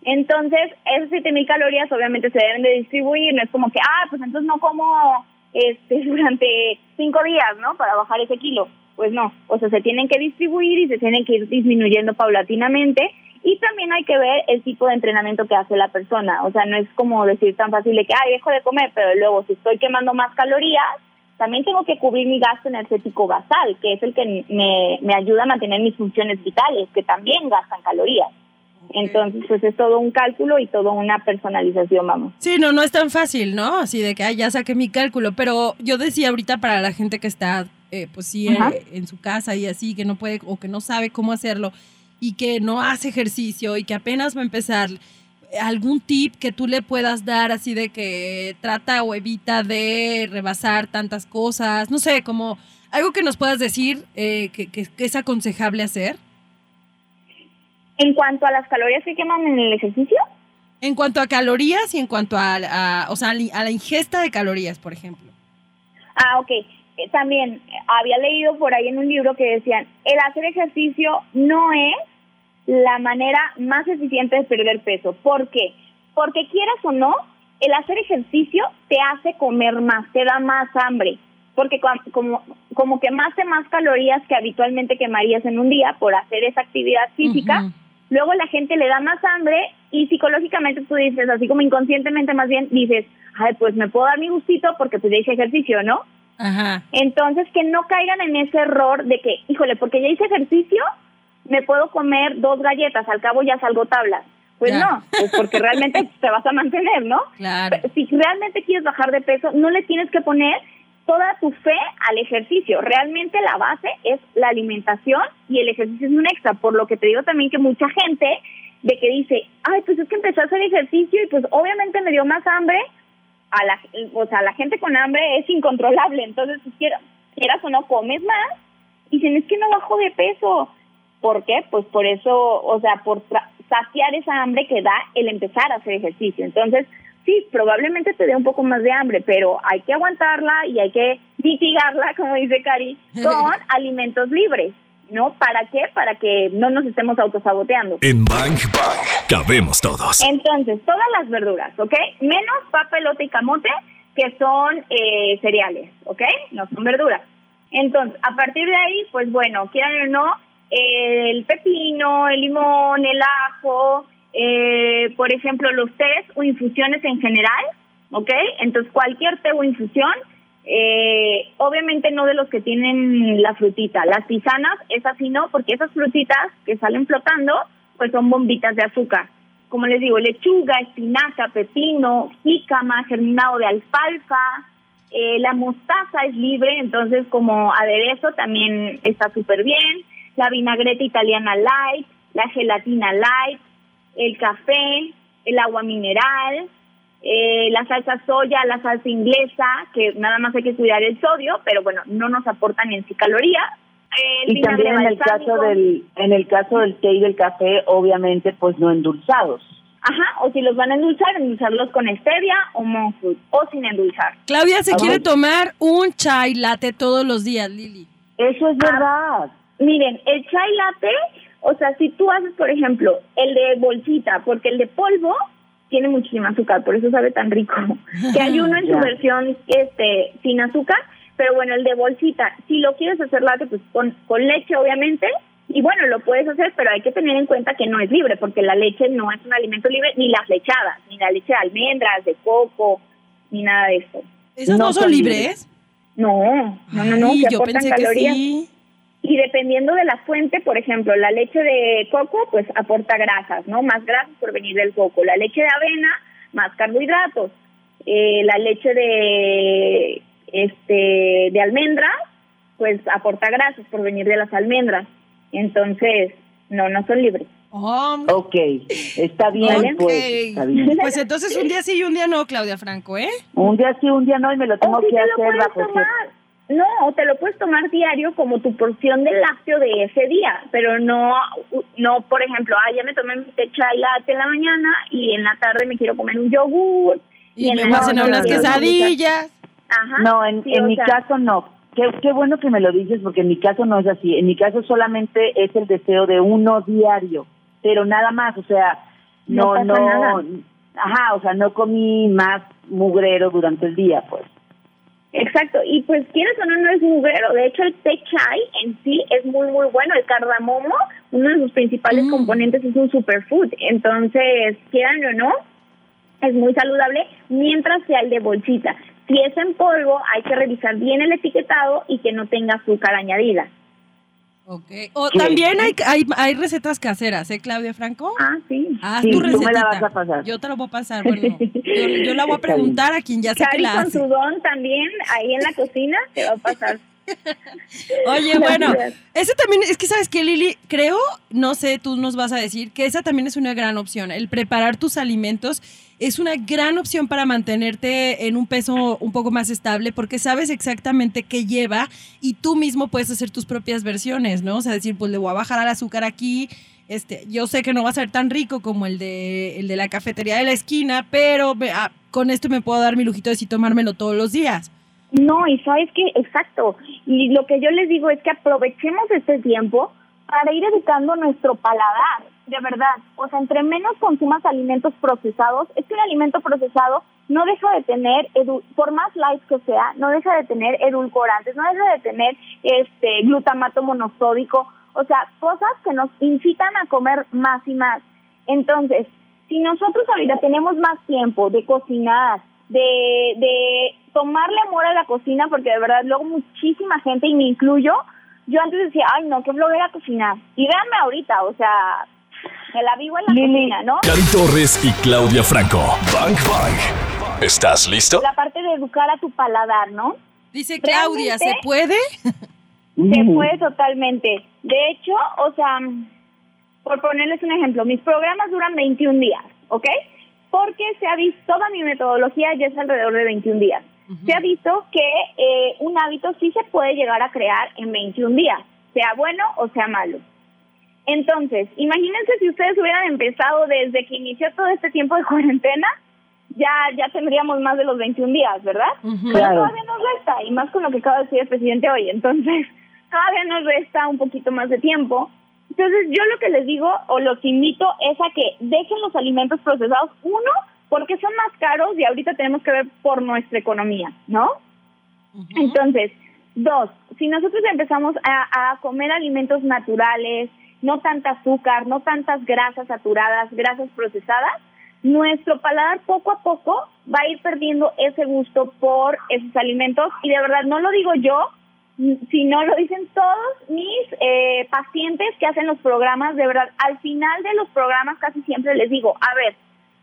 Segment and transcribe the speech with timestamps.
[0.05, 4.21] Entonces, esas 7000 calorías obviamente se deben de distribuir, no es como que, ah, pues
[4.21, 7.75] entonces no como este durante cinco días, ¿no?
[7.75, 8.67] Para bajar ese kilo.
[8.95, 13.11] Pues no, o sea, se tienen que distribuir y se tienen que ir disminuyendo paulatinamente
[13.43, 16.43] y también hay que ver el tipo de entrenamiento que hace la persona.
[16.45, 19.13] O sea, no es como decir tan fácil de que, ay, dejo de comer, pero
[19.15, 20.97] luego si estoy quemando más calorías,
[21.37, 25.43] también tengo que cubrir mi gasto energético basal, que es el que me, me ayuda
[25.43, 28.29] a mantener mis funciones vitales, que también gastan calorías.
[28.93, 32.33] Entonces, pues es todo un cálculo y todo una personalización, vamos.
[32.39, 33.79] Sí, no, no es tan fácil, ¿no?
[33.79, 35.33] Así de que, ay, ya saqué mi cálculo.
[35.33, 39.19] Pero yo decía ahorita para la gente que está, eh, pues sí, eh, en su
[39.19, 41.71] casa y así, que no puede o que no sabe cómo hacerlo
[42.19, 44.89] y que no hace ejercicio y que apenas va a empezar.
[45.61, 50.87] ¿Algún tip que tú le puedas dar así de que trata o evita de rebasar
[50.87, 51.89] tantas cosas?
[51.91, 52.57] No sé, como
[52.91, 56.17] algo que nos puedas decir eh, que, que- que es aconsejable hacer.
[57.97, 60.17] En cuanto a las calorías que queman en el ejercicio,
[60.81, 63.33] En cuanto a calorías y en cuanto a, a- o sea, a
[63.63, 65.31] la- ingesta de calorías, por ejemplo.
[66.15, 66.51] Ah, ok.
[66.51, 71.21] Eh, También eh, había leído por ahí en un libro que decían, el hacer ejercicio
[71.33, 71.95] no es
[72.67, 75.13] la manera más eficiente de perder peso.
[75.23, 75.73] ¿Por qué?
[76.13, 77.13] Porque quieras o no,
[77.61, 81.17] el hacer ejercicio te hace comer más, te da más hambre.
[81.55, 81.79] Porque
[82.11, 87.09] como, como quemaste más calorías que habitualmente quemarías en un día por hacer esa actividad
[87.15, 87.61] física.
[88.09, 89.57] Luego la gente le da más hambre
[89.91, 93.05] y psicológicamente tú dices, así como inconscientemente más bien, dices,
[93.37, 96.01] ay, pues me puedo dar mi gustito porque pues ya hice ejercicio, ¿no?
[96.37, 96.83] Ajá.
[96.91, 100.83] Entonces, que no caigan en ese error de que, híjole, porque ya hice ejercicio,
[101.45, 104.23] me puedo comer dos galletas, al cabo ya salgo tablas.
[104.59, 104.79] Pues Ya.
[104.79, 107.19] no, pues porque realmente te vas a mantener, ¿no?
[107.37, 107.77] Claro.
[107.93, 110.55] Si realmente quieres bajar de peso, no le tienes que poner
[111.05, 111.77] toda tu fe
[112.09, 112.81] al ejercicio.
[112.81, 116.53] Realmente la base es la alimentación y el ejercicio es un extra.
[116.53, 118.27] Por lo que te digo también que mucha gente
[118.81, 122.11] de que dice, ay, pues es que empecé a hacer ejercicio y pues obviamente me
[122.11, 122.79] dio más hambre.
[123.51, 123.79] A la,
[124.13, 126.23] o sea, la gente con hambre es incontrolable.
[126.23, 127.01] Entonces, si quieras,
[127.35, 128.59] quieras o no, comes más.
[129.11, 130.69] Y dicen, es que no bajo de peso.
[131.21, 131.63] ¿Por qué?
[131.69, 133.23] Pues por eso, o sea, por
[133.69, 136.43] saciar esa hambre que da el empezar a hacer ejercicio.
[136.43, 136.87] Entonces,
[137.25, 140.91] sí, probablemente te dé un poco más de hambre, pero hay que aguantarla y hay
[140.91, 144.73] que mitigarla, como dice Cari, con alimentos libres,
[145.09, 145.33] ¿no?
[145.33, 145.83] ¿Para qué?
[145.93, 147.97] Para que no nos estemos autosaboteando.
[148.01, 150.23] En Bang Bang cabemos todos.
[150.23, 151.93] Entonces, todas las verduras, ¿ok?
[152.21, 153.69] Menos papa, elote y camote,
[154.15, 156.21] que son eh, cereales, ¿ok?
[156.51, 157.21] No son verduras.
[157.71, 160.33] Entonces, a partir de ahí, pues bueno, quieran o no,
[160.69, 164.05] el pepino, el limón, el ajo,
[164.37, 167.65] eh, por ejemplo, los tés o infusiones en general,
[168.11, 168.29] ¿ok?
[168.59, 170.11] Entonces, cualquier té o infusión,
[170.65, 174.05] eh, obviamente no de los que tienen la frutita.
[174.05, 177.53] Las tisanas, esas sí no, porque esas frutitas que salen flotando,
[177.97, 179.29] pues son bombitas de azúcar.
[179.69, 184.65] Como les digo, lechuga, espinaca, pepino, jícama, germinado de alfalfa,
[185.11, 190.01] eh, la mostaza es libre, entonces como aderezo también está súper bien.
[190.35, 193.61] La vinagreta italiana light, la gelatina light,
[194.15, 195.11] el café,
[195.45, 196.67] el agua mineral,
[197.21, 201.59] eh, la salsa soya, la salsa inglesa, que nada más hay que cuidar el sodio,
[201.65, 203.63] pero bueno, no nos aportan en sí calorías.
[204.45, 207.83] El Y también en el caso del en el caso del té y del café,
[207.87, 209.61] obviamente, pues no endulzados.
[210.01, 213.83] Ajá, o si los van a endulzar, endulzarlos con stevia o monk fruit, o sin
[213.83, 214.35] endulzar.
[214.45, 218.07] Claudia se Ah, quiere tomar un chai latte todos los días, Lili.
[218.37, 218.71] Eso Ah.
[218.71, 219.51] es verdad.
[219.79, 221.09] Miren, el chai latte,
[221.67, 225.35] o sea, si tú haces, por ejemplo, el de bolsita, porque el de polvo
[225.89, 227.73] tiene muchísima azúcar, por eso sabe tan rico.
[228.33, 230.99] Que hay uno en su versión este sin azúcar,
[231.35, 235.27] pero bueno, el de bolsita, si lo quieres hacer latte, pues con, con leche, obviamente,
[235.67, 238.37] y bueno, lo puedes hacer, pero hay que tener en cuenta que no es libre,
[238.37, 241.55] porque la leche no es un alimento libre, ni las lechadas, ni la leche de
[241.55, 243.01] almendras, de coco,
[243.49, 244.21] ni nada de eso.
[244.55, 245.67] ¿Esas no, No son libres?
[246.15, 248.33] No, no, no, no, Ay, que yo aportan pensé calorías.
[248.35, 248.69] que sí.
[249.27, 253.81] Y dependiendo de la fuente, por ejemplo, la leche de coco, pues aporta grasas, ¿no?
[253.81, 255.23] Más grasas por venir del coco.
[255.23, 256.09] La leche de avena,
[256.53, 257.51] más carbohidratos.
[258.05, 260.21] Eh, la leche de,
[260.53, 262.11] este, de almendras,
[262.77, 265.07] pues aporta grasas por venir de las almendras.
[265.51, 266.33] Entonces,
[266.69, 267.47] no, no son libres.
[267.71, 268.55] Oh, Ok,
[269.17, 269.95] está bien, Vale.
[269.97, 270.47] pues, ok.
[270.49, 270.97] está bien.
[271.01, 273.27] Pues entonces un día sí y un día no, Claudia Franco, ¿eh?
[273.53, 275.85] Un día sí, un día no, y me lo tengo o si que hacer bajo
[275.87, 276.05] tomar.
[276.67, 280.63] No, o te lo puedes tomar diario como tu porción de lácteo de ese día,
[280.71, 281.33] pero no,
[281.97, 285.35] no por ejemplo, ah, ya me tomé mi té chai latte en la mañana y
[285.35, 287.19] en la tarde me quiero comer un yogur.
[287.55, 289.51] Y, en me la noche unas quesadillas.
[289.89, 290.17] Ajá.
[290.23, 291.69] No, en, sí, en o mi sea, caso no.
[291.95, 294.35] Qué, qué bueno que me lo dices porque en mi caso no es así.
[294.35, 297.45] En mi caso solamente es el deseo de uno diario,
[297.83, 299.03] pero nada más, o sea,
[299.47, 300.43] No no, pasa no, nada.
[300.95, 304.43] ajá, o sea, no comí más mugrero durante el día, pues.
[305.37, 307.51] Exacto, y pues quieres o no, no es mugrero.
[307.51, 310.13] De hecho, el té chai en sí es muy, muy bueno.
[310.17, 310.95] El cardamomo,
[311.31, 312.29] uno de sus principales Mm.
[312.29, 313.67] componentes es un superfood.
[313.79, 315.53] Entonces, quieran o no,
[316.41, 318.95] es muy saludable mientras sea el de bolsita.
[319.27, 323.15] Si es en polvo, hay que revisar bien el etiquetado y que no tenga azúcar
[323.15, 323.67] añadida.
[324.67, 324.89] Ok.
[325.13, 325.37] O Sí.
[325.37, 328.33] también hay, hay, hay recetas caseras, ¿eh, Claudia Franco?
[328.39, 328.87] Ah, sí.
[329.01, 329.89] Haz Sí, tu tú me la recetita.
[329.91, 330.43] vas a pasar.
[330.43, 331.57] Yo te lo voy a pasar, bueno.
[331.59, 334.19] Yo, yo la voy a preguntar a quien ya sé que Cari la con su
[334.27, 336.99] don también, ahí en la cocina, te va a pasar.
[338.27, 338.93] Oye, bueno,
[339.33, 341.17] ese también, es que sabes que Lili, creo,
[341.49, 344.31] no sé, tú nos vas a decir que esa también es una gran opción.
[344.31, 345.81] El preparar tus alimentos
[346.19, 350.69] es una gran opción para mantenerte en un peso un poco más estable porque sabes
[350.69, 352.09] exactamente qué lleva
[352.41, 354.77] y tú mismo puedes hacer tus propias versiones, ¿no?
[354.77, 356.69] O sea, decir, pues le voy a bajar al azúcar aquí.
[357.07, 359.95] Este, yo sé que no va a ser tan rico como el de, el de
[359.95, 363.49] la cafetería de la esquina, pero me- ah, con esto me puedo dar mi lujito
[363.51, 364.91] de sí tomármelo todos los días.
[365.41, 366.95] No, y sabes que, exacto.
[367.25, 370.11] Y lo que yo les digo es que aprovechemos este tiempo
[370.47, 373.15] para ir educando nuestro paladar, de verdad.
[373.35, 378.03] O sea, entre menos consumas alimentos procesados, es que un alimento procesado no deja de
[378.03, 382.19] tener, edu- por más light que sea, no deja de tener edulcorantes, no deja de
[382.19, 388.21] tener este glutamato monosódico, o sea, cosas que nos incitan a comer más y más.
[388.67, 389.27] Entonces,
[389.67, 395.65] si nosotros ahorita tenemos más tiempo de cocinar, de, de tomarle amor a la cocina,
[395.69, 398.13] porque de verdad luego muchísima gente, y me incluyo,
[398.67, 400.57] yo antes decía, ay no, qué flojera cocinar.
[400.75, 402.27] Y véanme ahorita, o sea,
[402.93, 403.73] me la vivo en la Lili.
[403.73, 404.19] cocina, ¿no?
[404.21, 405.99] Cari Torres y Claudia Franco.
[406.33, 407.63] Bang Bang.
[407.63, 408.41] ¿Estás listo?
[408.41, 410.35] La parte de educar a tu paladar, ¿no?
[410.73, 412.17] Dice Claudia, ¿se puede?
[412.43, 414.65] Se puede totalmente.
[414.83, 415.99] De hecho, o sea,
[417.03, 420.05] por ponerles un ejemplo, mis programas duran 21 días, ¿ok?
[420.71, 424.03] Porque se ha visto, toda mi metodología ya es alrededor de 21 días.
[424.45, 425.19] Se ha visto que
[425.57, 428.79] eh, un hábito sí se puede llegar a crear en 21 días,
[429.13, 430.39] sea bueno o sea malo.
[431.27, 436.07] Entonces, imagínense si ustedes hubieran empezado desde que inició todo este tiempo de cuarentena,
[436.69, 439.13] ya ya tendríamos más de los 21 días, ¿verdad?
[439.21, 442.29] Pero todavía nos resta, y más con lo que acaba de decir el presidente hoy.
[442.29, 442.87] Entonces,
[443.31, 445.49] todavía nos resta un poquito más de tiempo.
[445.89, 449.79] Entonces, yo lo que les digo o los invito es a que dejen los alimentos
[449.81, 450.71] procesados, uno,
[451.09, 454.69] porque son más caros y ahorita tenemos que ver por nuestra economía, ¿no?
[455.75, 456.31] Entonces,
[456.75, 460.69] dos, si nosotros empezamos a, a comer alimentos naturales,
[461.01, 464.81] no tanta azúcar, no tantas grasas saturadas, grasas procesadas,
[465.23, 470.49] nuestro paladar poco a poco va a ir perdiendo ese gusto por esos alimentos y
[470.49, 471.69] de verdad no lo digo yo,
[472.49, 477.63] sino lo dicen todos mis eh, pacientes que hacen los programas, de verdad, al final
[477.63, 479.75] de los programas casi siempre les digo, a ver,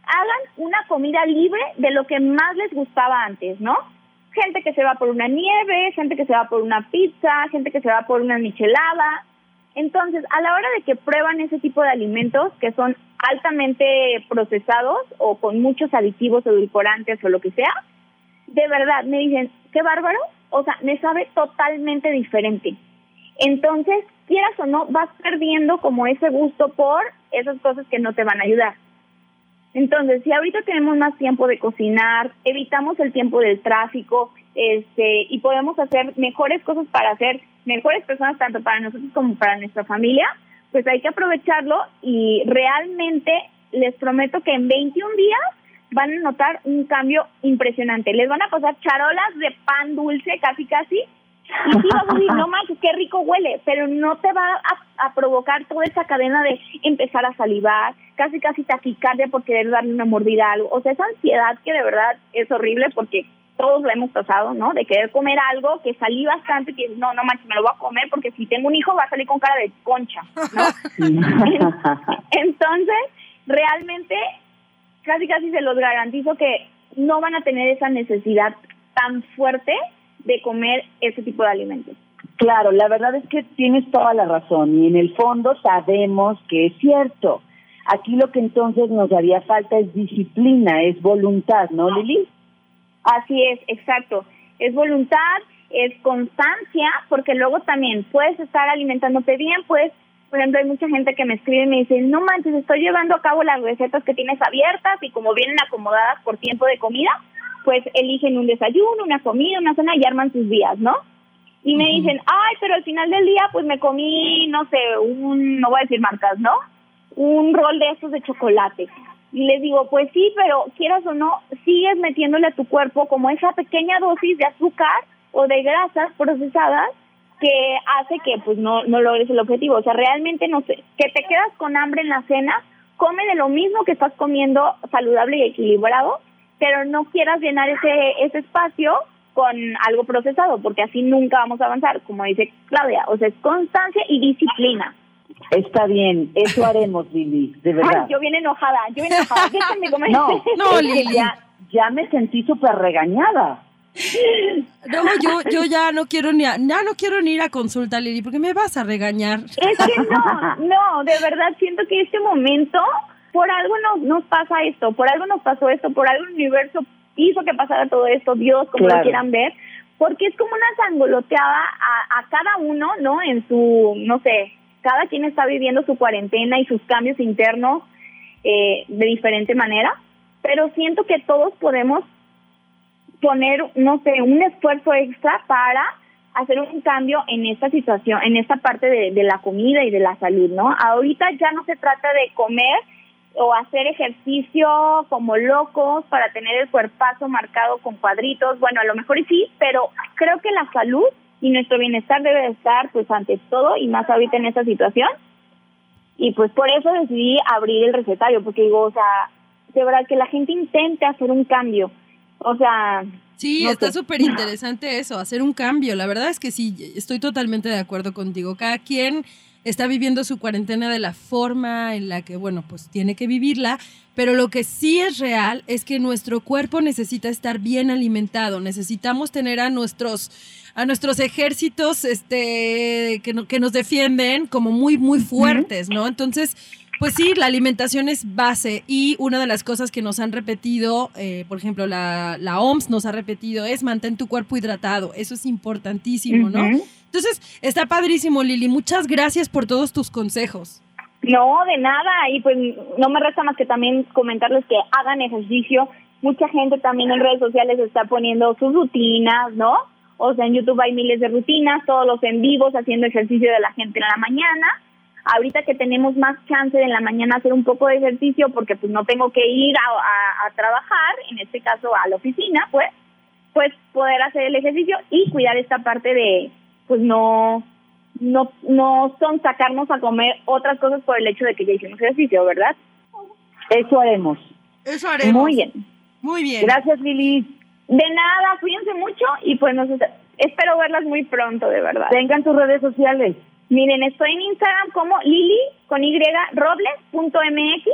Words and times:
hagan 0.05 0.41
una 0.57 0.85
comida 0.89 1.25
libre 1.27 1.61
de 1.77 1.91
lo 1.91 2.07
que 2.07 2.21
más 2.21 2.57
les 2.57 2.73
gustaba 2.73 3.25
antes, 3.25 3.61
¿no? 3.61 3.77
Gente 4.33 4.63
que 4.63 4.73
se 4.73 4.83
va 4.83 4.95
por 4.95 5.09
una 5.09 5.29
nieve, 5.29 5.93
gente 5.93 6.17
que 6.17 6.25
se 6.25 6.33
va 6.33 6.49
por 6.49 6.63
una 6.63 6.89
pizza, 6.91 7.49
gente 7.51 7.71
que 7.71 7.81
se 7.81 7.89
va 7.89 8.07
por 8.07 8.21
una 8.21 8.39
michelada. 8.39 9.25
Entonces, 9.75 10.25
a 10.31 10.41
la 10.41 10.55
hora 10.55 10.69
de 10.77 10.83
que 10.85 10.97
prueban 10.97 11.41
ese 11.41 11.59
tipo 11.59 11.83
de 11.83 11.91
alimentos 11.91 12.53
que 12.61 12.73
son 12.73 12.97
altamente 13.19 14.25
procesados 14.29 15.01
o 15.19 15.37
con 15.37 15.61
muchos 15.61 15.93
aditivos, 15.95 16.45
edulcorantes 16.47 17.23
o 17.25 17.29
lo 17.29 17.41
que 17.41 17.51
sea, 17.53 17.73
de 18.49 18.69
verdad 18.69 19.05
me 19.05 19.19
dicen, 19.19 19.51
qué 19.73 19.83
bárbaro, 19.83 20.19
o 20.51 20.63
sea, 20.65 20.77
me 20.83 20.99
sabe 20.99 21.29
totalmente 21.35 22.11
diferente. 22.11 22.75
Entonces, 23.39 24.05
quieras 24.27 24.53
o 24.59 24.67
no, 24.67 24.87
vas 24.87 25.09
perdiendo 25.23 25.79
como 25.79 26.07
ese 26.07 26.29
gusto 26.29 26.69
por 26.71 27.03
esas 27.31 27.59
cosas 27.61 27.87
que 27.89 27.99
no 27.99 28.13
te 28.13 28.25
van 28.25 28.41
a 28.41 28.45
ayudar. 28.45 28.75
Entonces, 29.75 30.23
si 30.23 30.33
ahorita 30.33 30.63
tenemos 30.63 30.97
más 30.97 31.17
tiempo 31.17 31.47
de 31.47 31.59
cocinar, 31.59 32.33
evitamos 32.45 32.99
el 33.01 33.13
tiempo 33.13 33.41
del 33.41 33.61
tráfico, 33.61 34.33
este, 34.55 35.27
y 35.31 35.39
podemos 35.39 35.79
hacer 35.79 36.13
mejores 36.17 36.63
cosas 36.63 36.87
para 36.91 37.17
ser 37.17 37.41
mejores 37.65 38.05
personas 38.05 38.37
tanto 38.39 38.63
para 38.63 38.81
nosotros 38.81 39.11
como 39.15 39.35
para 39.37 39.57
nuestra 39.57 39.85
familia, 39.85 40.27
pues 40.73 40.87
hay 40.87 41.01
que 41.01 41.09
aprovecharlo 41.09 41.77
y 42.03 42.43
realmente 42.47 43.33
les 43.73 43.95
prometo 43.95 44.41
que 44.41 44.53
en 44.53 44.69
21 44.69 45.17
días 45.17 45.41
van 45.93 46.13
a 46.13 46.21
notar 46.21 46.61
un 46.65 46.85
cambio 46.85 47.27
impresionante. 47.43 48.13
Les 48.13 48.29
van 48.29 48.43
a 48.43 48.49
pasar 48.49 48.77
charolas 48.81 49.39
de 49.39 49.55
pan 49.65 49.95
dulce 49.95 50.39
casi 50.41 50.67
casi 50.67 51.03
y 51.67 51.73
sí 51.73 51.89
vas 51.93 52.09
a 52.09 52.15
decir, 52.15 52.33
no 52.33 52.49
manches, 52.49 52.79
qué 52.81 52.93
rico 52.93 53.21
huele, 53.21 53.61
pero 53.65 53.87
no 53.87 54.17
te 54.17 54.33
va 54.33 54.55
a, 54.55 55.07
a 55.07 55.15
provocar 55.15 55.65
toda 55.67 55.85
esa 55.85 56.05
cadena 56.05 56.43
de 56.43 56.61
empezar 56.83 57.25
a 57.25 57.35
salivar, 57.35 57.95
casi 58.17 58.41
casi 58.41 58.65
taquicardia 58.65 59.29
por 59.29 59.45
querer 59.45 59.71
darle 59.71 59.95
una 59.95 60.05
mordida 60.05 60.47
a 60.47 60.53
algo. 60.53 60.69
O 60.71 60.81
sea, 60.81 60.93
esa 60.93 61.05
ansiedad 61.05 61.59
que 61.65 61.73
de 61.73 61.83
verdad 61.83 62.17
es 62.33 62.51
horrible 62.51 62.87
porque 62.95 63.27
todos 63.57 63.83
la 63.83 63.93
hemos 63.93 64.11
pasado, 64.11 64.55
¿no? 64.55 64.73
De 64.73 64.85
querer 64.85 65.11
comer 65.11 65.39
algo 65.53 65.81
que 65.83 65.95
salí 65.95 66.25
bastante 66.25 66.73
y 66.73 66.75
que 66.75 66.89
no, 66.97 67.13
no 67.15 67.23
manches, 67.25 67.47
me 67.47 67.55
lo 67.55 67.63
voy 67.63 67.73
a 67.75 67.79
comer 67.79 68.05
porque 68.11 68.33
si 68.33 68.47
tengo 68.47 68.69
un 68.69 68.75
hijo 68.75 68.95
va 68.95 69.05
a 69.05 69.11
salir 69.11 69.27
con 69.27 69.39
cara 69.39 69.57
de 69.57 69.71
concha, 69.83 70.23
¿no? 70.35 70.63
Entonces, 72.31 72.97
realmente, 73.47 74.17
casi 75.03 75.29
casi 75.29 75.51
se 75.51 75.61
los 75.61 75.77
garantizo 75.77 76.35
que 76.35 76.69
no 76.97 77.21
van 77.21 77.35
a 77.35 77.43
tener 77.43 77.69
esa 77.69 77.89
necesidad 77.89 78.55
tan 78.95 79.23
fuerte 79.37 79.73
de 80.25 80.41
comer 80.43 80.85
ese 81.01 81.23
tipo 81.23 81.43
de 81.43 81.51
alimentos. 81.51 81.97
Claro, 82.37 82.73
la 82.73 82.89
verdad 82.89 83.15
es 83.15 83.29
que 83.29 83.43
tienes 83.57 83.89
toda 83.91 84.15
la 84.15 84.25
razón 84.25 84.83
y 84.83 84.87
en 84.87 84.97
el 84.97 85.15
fondo 85.15 85.55
sabemos 85.63 86.39
que 86.49 86.67
es 86.67 86.77
cierto. 86.79 87.43
Aquí 87.87 88.17
lo 88.17 88.31
que 88.31 88.39
entonces 88.39 88.91
nos 88.91 89.11
haría 89.13 89.41
falta 89.43 89.79
es 89.79 89.93
disciplina, 89.93 90.83
es 90.83 91.01
voluntad, 91.03 91.71
¿no, 91.71 91.91
Lili? 91.91 92.29
Así 93.03 93.43
es, 93.43 93.61
exacto. 93.67 94.25
Es 94.59 94.73
voluntad, 94.75 95.19
es 95.71 95.93
constancia, 96.03 96.89
porque 97.09 97.35
luego 97.35 97.61
también 97.61 98.05
puedes 98.13 98.39
estar 98.39 98.69
alimentándote 98.69 99.37
bien, 99.37 99.63
pues, 99.67 99.93
por 100.31 100.39
ejemplo, 100.39 100.61
hay 100.61 100.67
mucha 100.67 100.89
gente 100.89 101.15
que 101.15 101.25
me 101.25 101.35
escribe 101.35 101.65
y 101.65 101.67
me 101.67 101.77
dice, 101.79 102.01
no 102.01 102.21
manches, 102.23 102.55
estoy 102.55 102.81
llevando 102.81 103.17
a 103.17 103.21
cabo 103.21 103.43
las 103.43 103.61
recetas 103.61 104.03
que 104.05 104.15
tienes 104.15 104.41
abiertas 104.41 105.03
y 105.03 105.11
como 105.11 105.35
vienen 105.35 105.57
acomodadas 105.67 106.23
por 106.23 106.39
tiempo 106.39 106.65
de 106.67 106.79
comida, 106.79 107.11
pues 107.65 107.85
eligen 107.95 108.39
un 108.39 108.47
desayuno, 108.47 109.05
una 109.05 109.21
comida, 109.21 109.59
una 109.59 109.75
cena 109.75 109.93
y 109.97 110.05
arman 110.07 110.33
sus 110.33 110.49
días, 110.49 110.79
¿no? 110.79 110.97
Y 111.65 111.77
me 111.77 111.85
dicen, 111.85 112.21
ay, 112.27 112.57
pero 112.61 112.75
al 112.75 112.83
final 112.83 113.09
del 113.11 113.25
día, 113.25 113.49
pues 113.53 113.65
me 113.65 113.79
comí, 113.79 114.49
no 114.49 114.65
sé, 114.67 114.79
un, 114.99 115.61
no 115.61 115.71
voy 115.71 115.79
a 115.81 115.83
decir 115.83 116.01
marcas, 116.01 116.39
¿no? 116.39 116.53
Un 117.15 117.55
rol 117.55 117.79
de 117.79 117.91
estos 117.91 118.11
de 118.11 118.23
chocolate. 118.23 118.89
Y 119.33 119.47
les 119.47 119.63
digo, 119.63 119.89
pues 119.89 120.11
sí, 120.13 120.33
pero 120.37 120.67
quieras 120.77 121.07
o 121.07 121.15
no, 121.15 121.41
sigues 121.65 121.97
metiéndole 121.99 122.49
a 122.49 122.55
tu 122.55 122.67
cuerpo 122.67 123.07
como 123.07 123.31
esa 123.31 123.53
pequeña 123.53 123.99
dosis 124.01 124.37
de 124.39 124.45
azúcar 124.45 125.05
o 125.31 125.47
de 125.47 125.63
grasas 125.63 126.13
procesadas 126.19 126.91
que 127.41 127.77
hace 127.99 128.19
que 128.25 128.41
pues 128.45 128.59
no, 128.59 128.85
no 128.85 129.01
logres 129.01 129.29
el 129.31 129.39
objetivo. 129.39 129.77
O 129.77 129.83
sea, 129.83 129.95
realmente 129.95 130.49
no 130.49 130.61
sé, 130.63 130.83
que 130.97 131.11
te 131.11 131.25
quedas 131.25 131.53
con 131.57 131.77
hambre 131.77 132.03
en 132.03 132.09
la 132.09 132.23
cena, 132.23 132.63
come 132.97 133.25
de 133.27 133.35
lo 133.37 133.49
mismo 133.49 133.85
que 133.85 133.93
estás 133.93 134.13
comiendo 134.15 134.75
saludable 134.91 135.39
y 135.39 135.43
equilibrado, 135.43 136.21
pero 136.63 136.85
no 136.85 137.05
quieras 137.07 137.41
llenar 137.41 137.69
ese, 137.69 137.91
ese 138.25 138.39
espacio 138.39 138.93
con 139.35 139.57
algo 139.89 140.05
procesado, 140.05 140.59
porque 140.63 140.83
así 140.83 141.03
nunca 141.03 141.39
vamos 141.39 141.61
a 141.61 141.65
avanzar, 141.67 142.01
como 142.03 142.23
dice 142.23 142.53
Claudia. 142.67 143.03
O 143.09 143.17
sea, 143.17 143.27
es 143.29 143.35
constancia 143.41 144.03
y 144.09 144.21
disciplina. 144.21 144.95
Está 145.51 145.87
bien, 145.87 146.31
eso 146.37 146.65
haremos, 146.71 147.11
Lili, 147.13 147.53
de 147.63 147.73
verdad. 147.73 148.03
Ay, 148.05 148.13
yo 148.13 148.21
viene 148.21 148.39
enojada, 148.39 148.79
yo 148.95 149.03
viene 149.03 149.17
enojada. 149.17 149.51
No, 150.57 150.81
Lili. 150.81 151.15
ya, 151.15 151.37
ya 151.73 151.91
me 151.91 152.09
sentí 152.11 152.45
súper 152.45 152.77
regañada. 152.77 153.63
No, 154.87 155.03
yo, 155.23 155.51
yo 155.51 155.65
ya 155.65 155.91
no 155.93 156.07
quiero 156.07 156.33
ni 156.33 156.45
a- 156.45 156.57
ya 156.59 156.83
no 156.83 156.93
quiero 156.97 157.21
ni 157.23 157.33
ir 157.35 157.43
a 157.43 157.49
consulta, 157.49 158.01
Lili, 158.01 158.23
porque 158.23 158.39
me 158.39 158.53
vas 158.53 158.77
a 158.77 158.85
regañar. 158.85 159.41
Es 159.41 159.57
que 159.79 160.01
no, 160.11 160.57
no, 160.59 161.05
de 161.05 161.13
verdad 161.21 161.49
siento 161.59 161.83
que 161.89 162.03
este 162.03 162.21
momento, 162.21 162.79
por 163.33 163.51
algo 163.51 163.75
nos, 163.79 164.03
nos 164.03 164.25
pasa 164.25 164.63
esto, 164.65 164.93
por 164.93 165.09
algo 165.11 165.27
nos 165.27 165.43
pasó 165.43 165.69
esto, 165.71 165.91
por 165.91 166.09
algo 166.09 166.25
el 166.25 166.35
universo 166.35 166.81
hizo 167.17 167.43
que 167.45 167.55
pasara 167.55 167.87
todo 167.89 168.07
esto, 168.07 168.35
Dios, 168.35 168.69
como 168.71 168.85
Claro. 168.87 168.99
lo 168.99 169.03
quieran 169.03 169.31
ver, 169.31 169.53
porque 169.99 170.27
es 170.27 170.37
como 170.37 170.51
una 170.55 170.67
sangoloteada 170.85 171.61
a, 171.61 172.19
a 172.21 172.27
cada 172.29 172.57
uno, 172.59 172.89
¿no? 173.01 173.23
En 173.23 173.47
su, 173.49 173.95
no 173.97 174.19
sé, 174.21 174.53
cada 174.83 175.07
quien 175.07 175.25
está 175.25 175.47
viviendo 175.47 175.83
su 175.85 175.97
cuarentena 175.97 176.59
y 176.59 176.67
sus 176.67 176.81
cambios 176.83 177.19
internos 177.21 177.83
eh, 178.45 178.85
de 178.89 179.07
diferente 179.07 179.55
manera, 179.55 179.95
pero 180.43 180.71
siento 180.75 181.05
que 181.05 181.21
todos 181.21 181.55
podemos 181.61 182.05
poner, 183.21 183.65
no 183.77 184.01
sé, 184.03 184.21
un 184.21 184.43
esfuerzo 184.43 184.93
extra 184.93 185.43
para 185.47 185.85
hacer 186.35 186.59
un 186.61 186.81
cambio 186.81 187.23
en 187.29 187.47
esta 187.47 187.71
situación, 187.71 188.21
en 188.25 188.37
esta 188.37 188.57
parte 188.57 188.89
de, 188.89 189.13
de 189.13 189.23
la 189.23 189.39
comida 189.39 189.85
y 189.85 189.91
de 189.91 190.01
la 190.01 190.17
salud, 190.17 190.51
¿no? 190.51 190.75
Ahorita 190.77 191.31
ya 191.39 191.53
no 191.53 191.63
se 191.65 191.77
trata 191.77 192.09
de 192.13 192.33
comer 192.35 192.81
o 193.35 193.55
hacer 193.55 193.87
ejercicio 193.87 194.69
como 195.09 195.37
locos 195.37 196.05
para 196.09 196.33
tener 196.33 196.63
el 196.63 196.71
cuerpazo 196.71 197.29
marcado 197.29 197.79
con 197.79 197.97
cuadritos, 197.97 198.61
bueno, 198.61 198.81
a 198.81 198.85
lo 198.85 198.95
mejor 198.95 199.19
sí, 199.29 199.51
pero 199.59 199.91
creo 200.15 200.39
que 200.41 200.51
la 200.51 200.71
salud 200.73 201.05
y 201.41 201.51
nuestro 201.51 201.79
bienestar 201.79 202.23
debe 202.23 202.43
de 202.43 202.49
estar 202.49 202.91
pues 202.93 203.11
ante 203.11 203.39
todo 203.51 203.77
y 203.77 203.89
más 203.89 204.09
ahorita 204.09 204.37
en 204.37 204.47
esta 204.47 204.65
situación. 204.65 205.09
Y 206.19 206.33
pues 206.33 206.53
por 206.53 206.71
eso 206.71 206.93
decidí 206.93 207.39
abrir 207.53 207.85
el 207.85 207.95
recetario, 207.95 208.45
porque 208.45 208.63
digo, 208.63 208.83
o 208.83 208.93
sea, 208.93 209.31
de 209.75 209.85
verdad 209.85 210.07
que 210.07 210.17
la 210.17 210.27
gente 210.27 210.53
intente 210.53 211.05
hacer 211.05 211.31
un 211.31 211.45
cambio. 211.45 211.91
O 212.39 212.55
sea, 212.57 213.05
Sí, 213.43 213.65
No 213.65 213.71
está 213.71 213.91
súper 213.91 214.21
interesante 214.21 215.01
eso, 215.01 215.19
hacer 215.19 215.43
un 215.43 215.53
cambio. 215.53 215.97
La 215.97 216.07
verdad 216.07 216.29
es 216.29 216.39
que 216.39 216.53
sí, 216.53 216.93
estoy 216.95 217.19
totalmente 217.19 217.69
de 217.69 217.81
acuerdo 217.81 218.15
contigo. 218.15 218.55
Cada 218.55 218.79
quien 218.79 219.25
está 219.65 219.87
viviendo 219.87 220.25
su 220.25 220.39
cuarentena 220.39 220.91
de 220.91 220.99
la 220.99 221.13
forma 221.15 221.95
en 221.95 222.09
la 222.09 222.23
que, 222.23 222.37
bueno, 222.37 222.65
pues 222.69 222.89
tiene 222.89 223.15
que 223.15 223.27
vivirla, 223.27 223.79
pero 224.15 224.35
lo 224.35 224.49
que 224.49 224.65
sí 224.65 224.99
es 224.99 225.19
real 225.19 225.63
es 225.67 225.85
que 225.85 225.99
nuestro 226.01 226.41
cuerpo 226.41 226.81
necesita 226.81 227.29
estar 227.29 227.59
bien 227.61 227.91
alimentado, 227.91 228.61
necesitamos 228.61 229.31
tener 229.31 229.61
a 229.61 229.71
nuestros 229.71 230.31
a 230.75 230.87
nuestros 230.87 231.21
ejércitos 231.21 232.03
este 232.07 233.21
que, 233.23 233.33
no- 233.35 233.47
que 233.47 233.61
nos 233.61 233.73
defienden 233.73 234.47
como 234.47 234.71
muy 234.73 234.97
muy 234.99 235.21
fuertes, 235.21 235.89
¿no? 235.91 236.07
Entonces, 236.09 236.57
pues 236.99 237.15
sí, 237.15 237.33
la 237.37 237.47
alimentación 237.47 238.09
es 238.09 238.35
base 238.35 238.85
y 238.87 239.17
una 239.19 239.39
de 239.41 239.47
las 239.47 239.65
cosas 239.65 239.91
que 239.91 240.03
nos 240.03 240.19
han 240.21 240.31
repetido, 240.33 241.11
eh, 241.17 241.45
por 241.49 241.59
ejemplo, 241.59 241.87
la, 241.87 242.37
la 242.41 242.61
OMS 242.61 242.91
nos 242.91 243.07
ha 243.07 243.13
repetido 243.13 243.65
es 243.67 243.83
mantén 243.83 244.17
tu 244.17 244.29
cuerpo 244.29 244.57
hidratado. 244.57 245.13
Eso 245.15 245.35
es 245.35 245.45
importantísimo, 245.47 246.49
¿no? 246.49 246.65
Entonces, 247.13 247.59
está 247.61 247.85
padrísimo, 247.85 248.43
Lili. 248.43 248.69
Muchas 248.69 249.07
gracias 249.07 249.51
por 249.51 249.67
todos 249.67 249.93
tus 249.93 250.11
consejos. 250.11 250.81
No, 251.21 251.59
de 251.67 251.77
nada. 251.77 252.11
Y 252.33 252.41
pues 252.41 252.57
no 252.97 253.11
me 253.11 253.21
resta 253.21 253.43
más 253.43 253.55
que 253.57 253.67
también 253.67 254.05
comentarles 254.15 254.65
que 254.65 254.77
hagan 254.99 255.21
ejercicio. 255.21 255.89
Mucha 256.23 256.49
gente 256.49 256.79
también 256.79 257.11
en 257.11 257.21
redes 257.21 257.39
sociales 257.39 257.79
está 257.81 258.05
poniendo 258.05 258.57
sus 258.59 258.73
rutinas, 258.73 259.53
¿no? 259.53 259.75
O 260.17 260.33
sea, 260.35 260.47
en 260.47 260.55
YouTube 260.55 260.81
hay 260.81 260.93
miles 260.93 261.21
de 261.21 261.29
rutinas, 261.29 261.85
todos 261.85 262.07
los 262.07 262.23
en 262.23 262.41
vivos 262.41 262.73
haciendo 262.75 263.07
ejercicio 263.07 263.53
de 263.53 263.61
la 263.61 263.73
gente 263.73 263.99
en 264.01 264.07
la 264.09 264.17
mañana. 264.17 264.67
Ahorita 265.37 265.63
que 265.65 265.75
tenemos 265.75 266.17
más 266.17 266.37
chance 266.49 266.77
de 266.77 266.85
en 266.85 266.91
la 266.91 267.01
mañana 267.01 267.37
hacer 267.37 267.53
un 267.53 267.63
poco 267.65 267.89
de 267.89 267.97
ejercicio 267.97 268.49
porque 268.49 268.75
pues 268.77 268.91
no 268.91 269.05
tengo 269.05 269.31
que 269.31 269.47
ir 269.47 269.75
a, 269.77 269.81
a- 269.81 270.47
a 270.47 270.51
trabajar, 270.55 271.15
en 271.31 271.39
este 271.41 271.61
caso 271.61 271.95
a 271.95 272.09
la 272.09 272.17
oficina, 272.17 272.69
pues, 272.71 272.89
pues 273.53 273.73
poder 273.93 274.21
hacer 274.23 274.43
el 274.45 274.57
ejercicio 274.57 274.97
y 275.11 275.31
cuidar 275.31 275.57
esta 275.59 275.79
parte 275.79 276.15
de, 276.15 276.51
pues 276.93 277.01
no, 277.01 277.63
no, 278.21 278.53
no 278.69 279.17
son 279.19 279.41
sacarnos 279.41 279.91
a 279.91 279.99
comer 279.99 280.35
otras 280.45 280.79
cosas 280.79 281.01
por 281.05 281.19
el 281.19 281.27
hecho 281.27 281.47
de 281.47 281.55
que 281.55 281.65
ya 281.65 281.73
hicimos 281.73 281.99
ejercicio, 281.99 282.45
¿verdad? 282.45 282.77
Eso 283.71 283.99
haremos. 283.99 284.37
Eso 284.85 285.09
Muy 285.33 285.55
bien. 285.57 285.73
Muy 286.21 286.43
bien. 286.43 286.67
Gracias, 286.67 287.01
Lili. 287.01 287.41
De 287.89 287.97
nada, 287.97 288.59
cuídense 288.61 288.93
mucho 288.93 289.25
y 289.43 289.57
pues 289.57 289.75
nos 289.75 289.89
espero 290.37 290.77
verlas 290.77 291.05
muy 291.05 291.25
pronto, 291.25 291.67
de 291.67 291.81
verdad. 291.81 292.09
Tengan 292.11 292.45
tus 292.45 292.55
redes 292.55 292.83
sociales. 292.83 293.37
Miren, 293.71 294.03
estoy 294.03 294.35
en 294.35 294.43
Instagram 294.43 294.91
como 294.93 295.19
Lili 295.25 295.61
con 295.87 296.05
Y 296.05 296.21
robles.mx. 296.53 297.89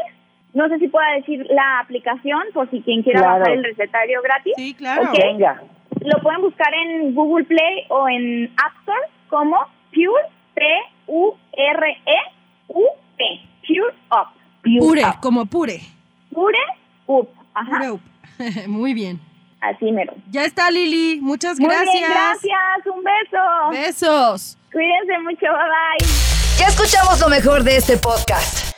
No 0.54 0.68
sé 0.70 0.80
si 0.80 0.88
pueda 0.88 1.12
decir 1.12 1.46
la 1.50 1.78
aplicación 1.78 2.42
por 2.52 2.68
si 2.70 2.80
quien 2.82 3.04
quiera 3.04 3.20
Claro. 3.20 3.38
bajar 3.38 3.52
el 3.52 3.62
recetario 3.62 4.20
gratis. 4.22 4.54
Sí, 4.56 4.74
claro. 4.74 5.02
Ok. 5.02 5.18
Venga. 5.22 5.62
Lo 6.00 6.18
pueden 6.22 6.42
buscar 6.42 6.72
en 6.74 7.14
Google 7.14 7.44
Play 7.44 7.84
o 7.88 8.08
en 8.08 8.46
App 8.56 8.72
Store 8.80 9.08
como 9.28 9.56
Pure 9.92 10.22
P-U-R-E-U-P. 11.88 13.24
Pure 13.66 13.94
Up. 14.10 14.28
Pure, 14.62 15.04
Up. 15.04 15.20
como 15.20 15.46
pure. 15.46 15.80
Pure 16.32 16.58
Up. 17.06 17.28
Ajá. 17.54 17.70
Pure 17.78 17.90
up. 17.90 18.00
Muy 18.68 18.94
bien. 18.94 19.20
Así 19.60 19.90
mero. 19.90 20.14
Ya 20.30 20.44
está, 20.44 20.70
Lili. 20.70 21.18
Muchas 21.20 21.58
Muy 21.58 21.68
gracias. 21.68 21.92
bien, 21.94 22.04
gracias. 22.10 22.86
Un 22.86 23.02
beso. 23.02 23.70
Besos. 23.72 24.56
Cuídense 24.72 25.18
mucho. 25.24 25.40
Bye 25.40 25.98
bye. 25.98 26.06
Ya 26.58 26.66
escuchamos 26.68 27.20
lo 27.20 27.28
mejor 27.28 27.62
de 27.64 27.76
este 27.76 27.96
podcast. 27.96 28.77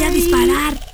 voy 0.01 0.09
a 0.09 0.13
disparar. 0.13 0.90